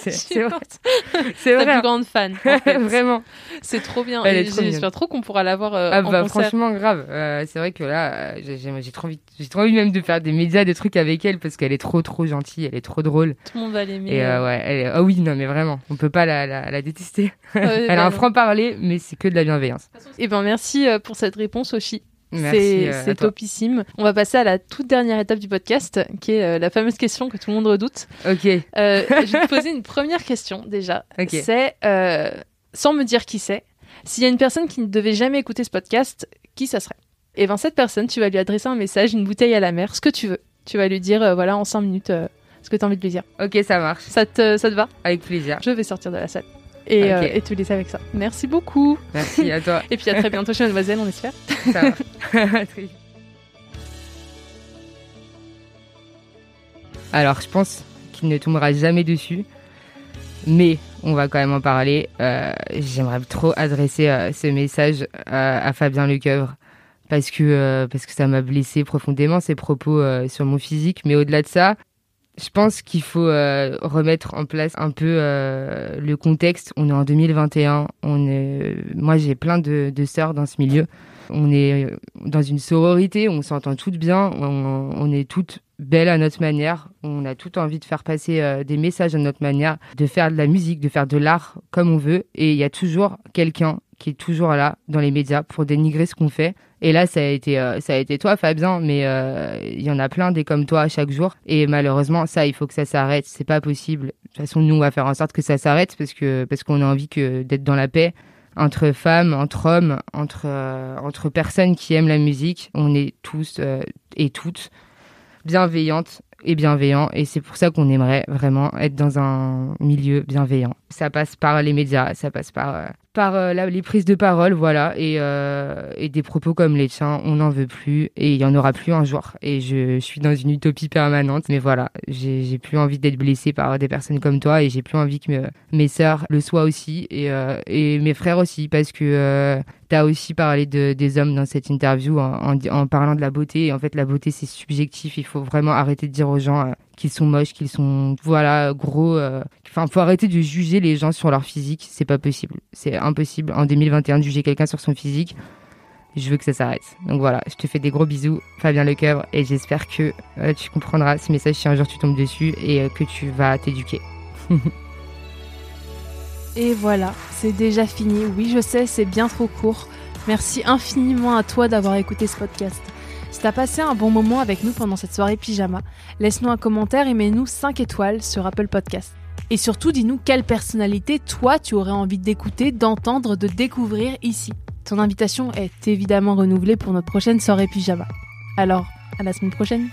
C'est- 0.00 0.10
c'est 0.10 0.42
vrai. 0.42 0.56
C'est 1.36 1.52
Ta 1.56 1.64
vrai. 1.64 1.72
plus 1.74 1.82
grande 1.82 2.04
fan. 2.04 2.32
en 2.32 2.36
fait. 2.58 2.78
vraiment. 2.78 3.22
C'est 3.62 3.80
trop 3.82 4.02
bien. 4.04 4.24
Et 4.24 4.44
J'espère 4.44 4.90
trop 4.90 5.06
qu'on 5.06 5.20
pourra 5.20 5.42
la 5.44 5.54
voir 5.56 5.74
euh, 5.74 5.90
Ah 5.92 6.00
en 6.00 6.10
bah 6.10 6.22
concert. 6.22 6.42
franchement 6.42 6.72
grave. 6.72 7.04
C'est 7.46 7.58
vrai 7.58 7.70
que 7.72 7.84
là, 7.84 8.34
j'ai 8.40 8.90
trop 8.92 9.06
envie, 9.06 9.20
j'ai 9.38 9.46
trop 9.48 9.60
envie 9.60 9.72
même 9.72 9.92
de 9.92 10.00
faire 10.00 10.20
des 10.20 10.32
médias, 10.32 10.64
des 10.64 10.74
trucs 10.74 10.96
avec 10.96 11.24
elle 11.24 11.38
parce 11.38 11.56
qu'elle 11.56 11.72
est 11.72 11.78
trop 11.78 12.02
trop 12.02 12.26
gentille, 12.26 12.66
elle 12.66 12.74
est 12.74 12.80
trop 12.80 13.02
drôle. 13.02 13.34
Tout 13.44 13.58
le 13.58 13.60
monde 13.64 13.72
va 13.72 13.84
l'aimer. 13.84 14.10
Et 14.14 14.20
ouais, 14.20 14.62
elle 14.64 14.76
est- 14.78 14.86
ah 14.86 15.02
oui 15.02 15.20
non 15.20 15.34
mais 15.36 15.46
vraiment, 15.46 15.78
on 15.90 15.96
peut 15.96 16.10
pas 16.10 16.26
la, 16.26 16.46
la, 16.46 16.70
la 16.70 16.82
détester. 16.82 17.32
Elle 17.54 17.90
a 17.90 18.04
un 18.06 18.10
franc 18.10 18.32
parler, 18.32 18.76
mais 18.80 18.98
c'est 18.98 19.16
que 19.16 19.28
de 19.28 19.34
la 19.34 19.44
bienveillance. 19.44 19.88
Eh 20.18 20.26
ben 20.28 20.42
merci 20.42 20.86
pour 21.04 21.16
cette 21.16 21.36
réponse, 21.36 21.74
Oshi. 21.74 22.02
C'est 22.32 22.88
euh, 22.88 23.14
topissime. 23.14 23.84
On 23.98 24.02
va 24.02 24.12
passer 24.12 24.38
à 24.38 24.44
la 24.44 24.58
toute 24.58 24.86
dernière 24.86 25.18
étape 25.18 25.38
du 25.38 25.48
podcast, 25.48 26.00
qui 26.20 26.32
est 26.32 26.42
euh, 26.42 26.58
la 26.58 26.70
fameuse 26.70 26.96
question 26.96 27.28
que 27.28 27.36
tout 27.36 27.50
le 27.50 27.56
monde 27.56 27.66
redoute. 27.66 28.08
Ok. 28.26 28.46
Euh, 28.46 28.60
je 28.76 29.32
vais 29.32 29.40
te 29.40 29.48
poser 29.54 29.70
une 29.70 29.82
première 29.82 30.24
question 30.24 30.64
déjà. 30.66 31.04
Ok. 31.18 31.30
C'est, 31.30 31.76
euh, 31.84 32.30
sans 32.72 32.92
me 32.92 33.04
dire 33.04 33.24
qui 33.24 33.38
c'est, 33.38 33.64
s'il 34.04 34.22
y 34.22 34.26
a 34.26 34.30
une 34.30 34.38
personne 34.38 34.68
qui 34.68 34.80
ne 34.80 34.86
devait 34.86 35.12
jamais 35.12 35.38
écouter 35.38 35.64
ce 35.64 35.70
podcast, 35.70 36.28
qui 36.54 36.66
ça 36.66 36.80
serait? 36.80 36.96
Et 37.34 37.46
ben 37.46 37.56
cette 37.56 37.74
personne, 37.74 38.06
tu 38.06 38.20
vas 38.20 38.28
lui 38.28 38.38
adresser 38.38 38.68
un 38.68 38.74
message, 38.74 39.12
une 39.12 39.24
bouteille 39.24 39.54
à 39.54 39.60
la 39.60 39.72
mer, 39.72 39.94
ce 39.94 40.00
que 40.00 40.10
tu 40.10 40.28
veux. 40.28 40.40
Tu 40.64 40.76
vas 40.76 40.88
lui 40.88 41.00
dire, 41.00 41.34
voilà, 41.34 41.56
en 41.56 41.64
5 41.64 41.80
minutes, 41.80 42.12
ce 42.62 42.70
que 42.70 42.76
tu 42.76 42.84
as 42.84 42.86
envie 42.86 42.96
de 42.96 43.02
lui 43.02 43.08
dire. 43.10 43.22
Ok, 43.40 43.58
ça 43.66 43.78
marche. 43.78 44.04
Ça 44.04 44.26
te, 44.26 44.56
ça 44.56 44.70
te 44.70 44.74
va? 44.74 44.88
Avec 45.02 45.22
plaisir. 45.22 45.58
Je 45.62 45.70
vais 45.70 45.82
sortir 45.82 46.12
de 46.12 46.18
la 46.18 46.28
salle. 46.28 46.44
Et, 46.86 47.04
Ok. 47.04 47.10
euh, 47.10 47.28
et 47.34 47.40
te 47.40 47.54
laisser 47.54 47.72
avec 47.74 47.88
ça. 47.88 48.00
Merci 48.12 48.46
beaucoup. 48.46 48.98
Merci 49.14 49.50
à 49.52 49.60
toi. 49.60 49.82
Et 49.90 49.96
puis 49.96 50.10
à 50.10 50.14
très 50.14 50.30
bientôt 50.30 50.52
chez 50.52 50.64
Mademoiselle, 50.64 50.98
on 51.00 51.06
espère. 51.08 51.32
Ça 51.72 51.82
vite. 52.76 52.90
Alors, 57.12 57.40
je 57.40 57.48
pense 57.48 57.84
qu'il 58.12 58.28
ne 58.28 58.38
tombera 58.38 58.72
jamais 58.72 59.04
dessus, 59.04 59.44
mais 60.46 60.78
on 61.02 61.12
va 61.14 61.28
quand 61.28 61.38
même 61.38 61.52
en 61.52 61.60
parler. 61.60 62.08
Euh, 62.20 62.52
J'aimerais 62.78 63.20
trop 63.20 63.52
adresser 63.56 64.08
euh, 64.08 64.32
ce 64.32 64.46
message 64.46 65.06
à, 65.26 65.66
à 65.66 65.72
Fabien 65.72 66.06
Lecoeuvre 66.06 66.54
parce 67.08 67.30
que 67.30 67.42
euh, 67.42 67.86
parce 67.88 68.06
que 68.06 68.12
ça 68.12 68.26
m'a 68.26 68.40
blessé 68.40 68.84
profondément 68.84 69.40
ses 69.40 69.54
propos 69.54 70.00
euh, 70.00 70.28
sur 70.28 70.46
mon 70.46 70.58
physique, 70.58 71.02
mais 71.04 71.14
au-delà 71.14 71.42
de 71.42 71.48
ça. 71.48 71.76
Je 72.40 72.48
pense 72.48 72.80
qu'il 72.80 73.02
faut 73.02 73.26
euh, 73.26 73.76
remettre 73.82 74.34
en 74.34 74.46
place 74.46 74.72
un 74.78 74.90
peu 74.90 75.16
euh, 75.18 76.00
le 76.00 76.16
contexte. 76.16 76.72
On 76.76 76.88
est 76.88 76.92
en 76.92 77.04
2021. 77.04 77.88
On 78.02 78.26
est... 78.26 78.76
Moi, 78.94 79.18
j'ai 79.18 79.34
plein 79.34 79.58
de, 79.58 79.92
sœurs 80.06 80.32
dans 80.32 80.46
ce 80.46 80.56
milieu. 80.58 80.86
On 81.28 81.52
est 81.52 81.86
dans 82.14 82.42
une 82.42 82.58
sororité, 82.58 83.28
on 83.28 83.42
s'entend 83.42 83.76
toutes 83.76 83.96
bien, 83.96 84.30
on, 84.34 85.12
est 85.12 85.28
toutes 85.28 85.60
belles 85.78 86.08
à 86.08 86.18
notre 86.18 86.40
manière, 86.40 86.88
on 87.02 87.24
a 87.24 87.34
toutes 87.34 87.58
envie 87.58 87.78
de 87.78 87.84
faire 87.84 88.02
passer 88.02 88.40
euh, 88.40 88.64
des 88.64 88.76
messages 88.76 89.14
à 89.14 89.18
notre 89.18 89.42
manière, 89.42 89.78
de 89.96 90.06
faire 90.06 90.30
de 90.30 90.36
la 90.36 90.46
musique, 90.46 90.80
de 90.80 90.88
faire 90.88 91.06
de 91.06 91.16
l'art 91.16 91.58
comme 91.70 91.90
on 91.90 91.96
veut. 91.96 92.26
Et 92.34 92.52
il 92.52 92.58
y 92.58 92.64
a 92.64 92.70
toujours 92.70 93.16
quelqu'un 93.32 93.78
qui 93.98 94.10
est 94.10 94.14
toujours 94.14 94.50
là 94.50 94.76
dans 94.88 95.00
les 95.00 95.10
médias 95.10 95.42
pour 95.42 95.64
dénigrer 95.64 96.06
ce 96.06 96.14
qu'on 96.14 96.28
fait. 96.28 96.54
Et 96.84 96.90
là, 96.90 97.06
ça 97.06 97.20
a 97.20 97.22
été, 97.22 97.60
euh, 97.60 97.78
ça 97.78 97.94
a 97.94 97.96
été 97.96 98.18
toi, 98.18 98.36
Fabien, 98.36 98.80
mais 98.80 99.06
euh, 99.06 99.56
il 99.62 99.82
y 99.82 99.90
en 99.90 100.00
a 100.00 100.08
plein 100.08 100.32
des 100.32 100.42
comme 100.42 100.66
toi 100.66 100.88
chaque 100.88 101.12
jour. 101.12 101.36
Et 101.46 101.68
malheureusement, 101.68 102.26
ça, 102.26 102.44
il 102.44 102.54
faut 102.54 102.66
que 102.66 102.74
ça 102.74 102.84
s'arrête. 102.84 103.24
C'est 103.24 103.44
pas 103.44 103.60
possible. 103.60 104.06
De 104.06 104.12
toute 104.28 104.38
façon, 104.38 104.60
nous, 104.60 104.74
on 104.74 104.80
va 104.80 104.90
faire 104.90 105.06
en 105.06 105.14
sorte 105.14 105.32
que 105.32 105.42
ça 105.42 105.58
s'arrête 105.58 105.94
parce 105.96 106.12
que 106.12 106.44
parce 106.44 106.64
qu'on 106.64 106.82
a 106.82 106.84
envie 106.84 107.08
que 107.08 107.44
d'être 107.44 107.62
dans 107.62 107.76
la 107.76 107.86
paix 107.86 108.14
entre 108.56 108.90
femmes, 108.90 109.32
entre 109.32 109.66
hommes, 109.66 110.00
entre 110.12 110.42
euh, 110.46 110.96
entre 110.98 111.28
personnes 111.28 111.76
qui 111.76 111.94
aiment 111.94 112.08
la 112.08 112.18
musique. 112.18 112.72
On 112.74 112.96
est 112.96 113.14
tous 113.22 113.60
et 114.16 114.30
toutes 114.30 114.70
bienveillantes 115.44 116.22
et 116.42 116.56
bienveillants. 116.56 117.10
Et 117.12 117.26
c'est 117.26 117.40
pour 117.40 117.56
ça 117.56 117.70
qu'on 117.70 117.88
aimerait 117.90 118.24
vraiment 118.26 118.72
être 118.76 118.96
dans 118.96 119.20
un 119.20 119.76
milieu 119.78 120.22
bienveillant. 120.22 120.74
Ça 120.90 121.10
passe 121.10 121.36
par 121.36 121.62
les 121.62 121.72
médias, 121.72 122.12
ça 122.14 122.32
passe 122.32 122.50
par 122.50 122.88
par 123.12 123.34
euh, 123.34 123.52
les 123.52 123.82
prises 123.82 124.04
de 124.04 124.14
parole, 124.14 124.52
voilà, 124.52 124.94
et, 124.96 125.16
euh, 125.18 125.90
et 125.96 126.08
des 126.08 126.22
propos 126.22 126.54
comme 126.54 126.76
les 126.76 126.88
tiens, 126.88 127.20
on 127.24 127.36
n'en 127.36 127.50
veut 127.50 127.66
plus 127.66 128.10
et 128.16 128.34
il 128.34 128.40
y 128.40 128.44
en 128.44 128.54
aura 128.54 128.72
plus 128.72 128.92
un 128.92 129.04
jour. 129.04 129.32
Et 129.42 129.60
je, 129.60 129.98
suis 130.00 130.20
dans 130.20 130.34
une 130.34 130.50
utopie 130.50 130.88
permanente, 130.88 131.44
mais 131.48 131.58
voilà, 131.58 131.90
j'ai 132.08 132.58
plus 132.58 132.78
envie 132.78 132.98
d'être 132.98 133.16
blessée 133.16 133.52
par 133.52 133.78
des 133.78 133.88
personnes 133.88 134.20
comme 134.20 134.40
toi 134.40 134.62
et 134.62 134.70
j'ai 134.70 134.82
plus 134.82 134.96
envie 134.96 135.20
que 135.20 135.30
me- 135.32 135.50
mes 135.72 135.88
sœurs 135.88 136.26
le 136.30 136.40
soient 136.40 136.62
aussi 136.62 137.06
et, 137.10 137.30
euh, 137.30 137.60
et 137.66 137.98
mes 137.98 138.14
frères 138.14 138.38
aussi, 138.38 138.68
parce 138.68 138.92
que 138.92 139.04
euh, 139.04 139.62
aussi 140.00 140.34
parlé 140.34 140.66
de, 140.66 140.92
des 140.92 141.18
hommes 141.18 141.34
dans 141.34 141.46
cette 141.46 141.68
interview 141.70 142.18
en, 142.18 142.86
parlant 142.86 143.14
de 143.14 143.20
la 143.20 143.30
beauté. 143.30 143.72
En 143.72 143.78
fait, 143.78 143.94
la 143.94 144.04
beauté, 144.04 144.30
c'est 144.30 144.46
subjectif. 144.46 145.18
Il 145.18 145.24
faut 145.24 145.42
vraiment 145.42 145.72
arrêter 145.72 146.08
de 146.08 146.12
dire 146.12 146.28
aux 146.28 146.38
gens 146.38 146.60
euh, 146.60 146.72
qu'ils 146.96 147.10
sont 147.10 147.26
moches, 147.26 147.52
qu'ils 147.52 147.68
sont, 147.68 148.16
voilà, 148.22 148.72
gros. 148.72 149.16
euh. 149.16 149.42
Enfin, 149.68 149.86
faut 149.86 150.00
arrêter 150.00 150.28
de 150.28 150.40
juger 150.40 150.80
les 150.80 150.96
gens 150.96 151.12
sur 151.12 151.30
leur 151.30 151.44
physique. 151.44 151.86
C'est 151.90 152.04
pas 152.04 152.18
possible. 152.18 152.56
C'est 152.72 152.96
impossible 152.96 153.52
en 153.54 153.66
2021 153.66 154.18
de 154.18 154.24
juger 154.24 154.42
quelqu'un 154.42 154.66
sur 154.66 154.80
son 154.80 154.94
physique. 154.94 155.36
Je 156.16 156.28
veux 156.28 156.36
que 156.36 156.44
ça 156.44 156.52
s'arrête. 156.52 156.96
Donc 157.06 157.20
voilà, 157.20 157.40
je 157.48 157.54
te 157.54 157.66
fais 157.66 157.78
des 157.78 157.90
gros 157.90 158.04
bisous, 158.04 158.40
Fabien 158.58 158.84
Lecoeuvre, 158.84 159.24
et 159.32 159.44
j'espère 159.44 159.86
que 159.86 160.12
euh, 160.38 160.52
tu 160.52 160.68
comprendras 160.68 161.16
ce 161.16 161.32
message 161.32 161.54
si 161.54 161.68
un 161.68 161.74
jour 161.74 161.86
tu 161.86 161.98
tombes 161.98 162.16
dessus 162.16 162.54
et 162.62 162.82
euh, 162.82 162.88
que 162.90 163.04
tu 163.04 163.30
vas 163.30 163.56
t'éduquer. 163.56 164.00
Et 166.54 166.74
voilà, 166.74 167.14
c'est 167.30 167.52
déjà 167.52 167.86
fini. 167.86 168.26
Oui, 168.36 168.50
je 168.54 168.60
sais, 168.60 168.86
c'est 168.86 169.06
bien 169.06 169.28
trop 169.28 169.46
court. 169.46 169.88
Merci 170.28 170.62
infiniment 170.66 171.36
à 171.36 171.42
toi 171.42 171.68
d'avoir 171.68 171.94
écouté 171.94 172.26
ce 172.26 172.36
podcast. 172.36 172.80
Si 173.30 173.40
t'as 173.40 173.52
passé 173.52 173.80
un 173.80 173.94
bon 173.94 174.10
moment 174.10 174.40
avec 174.40 174.62
nous 174.62 174.72
pendant 174.72 174.96
cette 174.96 175.14
soirée 175.14 175.38
pyjama, 175.38 175.80
laisse-nous 176.20 176.50
un 176.50 176.58
commentaire 176.58 177.08
et 177.08 177.14
mets-nous 177.14 177.46
5 177.46 177.80
étoiles 177.80 178.22
sur 178.22 178.46
Apple 178.46 178.68
Podcast. 178.68 179.14
Et 179.48 179.56
surtout, 179.56 179.92
dis-nous 179.92 180.20
quelle 180.22 180.44
personnalité 180.44 181.18
toi 181.18 181.58
tu 181.58 181.74
aurais 181.74 181.90
envie 181.90 182.18
d'écouter, 182.18 182.70
d'entendre, 182.70 183.34
de 183.34 183.48
découvrir 183.48 184.16
ici. 184.22 184.52
Ton 184.84 184.98
invitation 184.98 185.52
est 185.52 185.88
évidemment 185.88 186.34
renouvelée 186.34 186.76
pour 186.76 186.92
notre 186.92 187.06
prochaine 187.06 187.40
soirée 187.40 187.66
pyjama. 187.66 188.06
Alors, 188.58 188.86
à 189.18 189.22
la 189.22 189.32
semaine 189.32 189.52
prochaine 189.52 189.88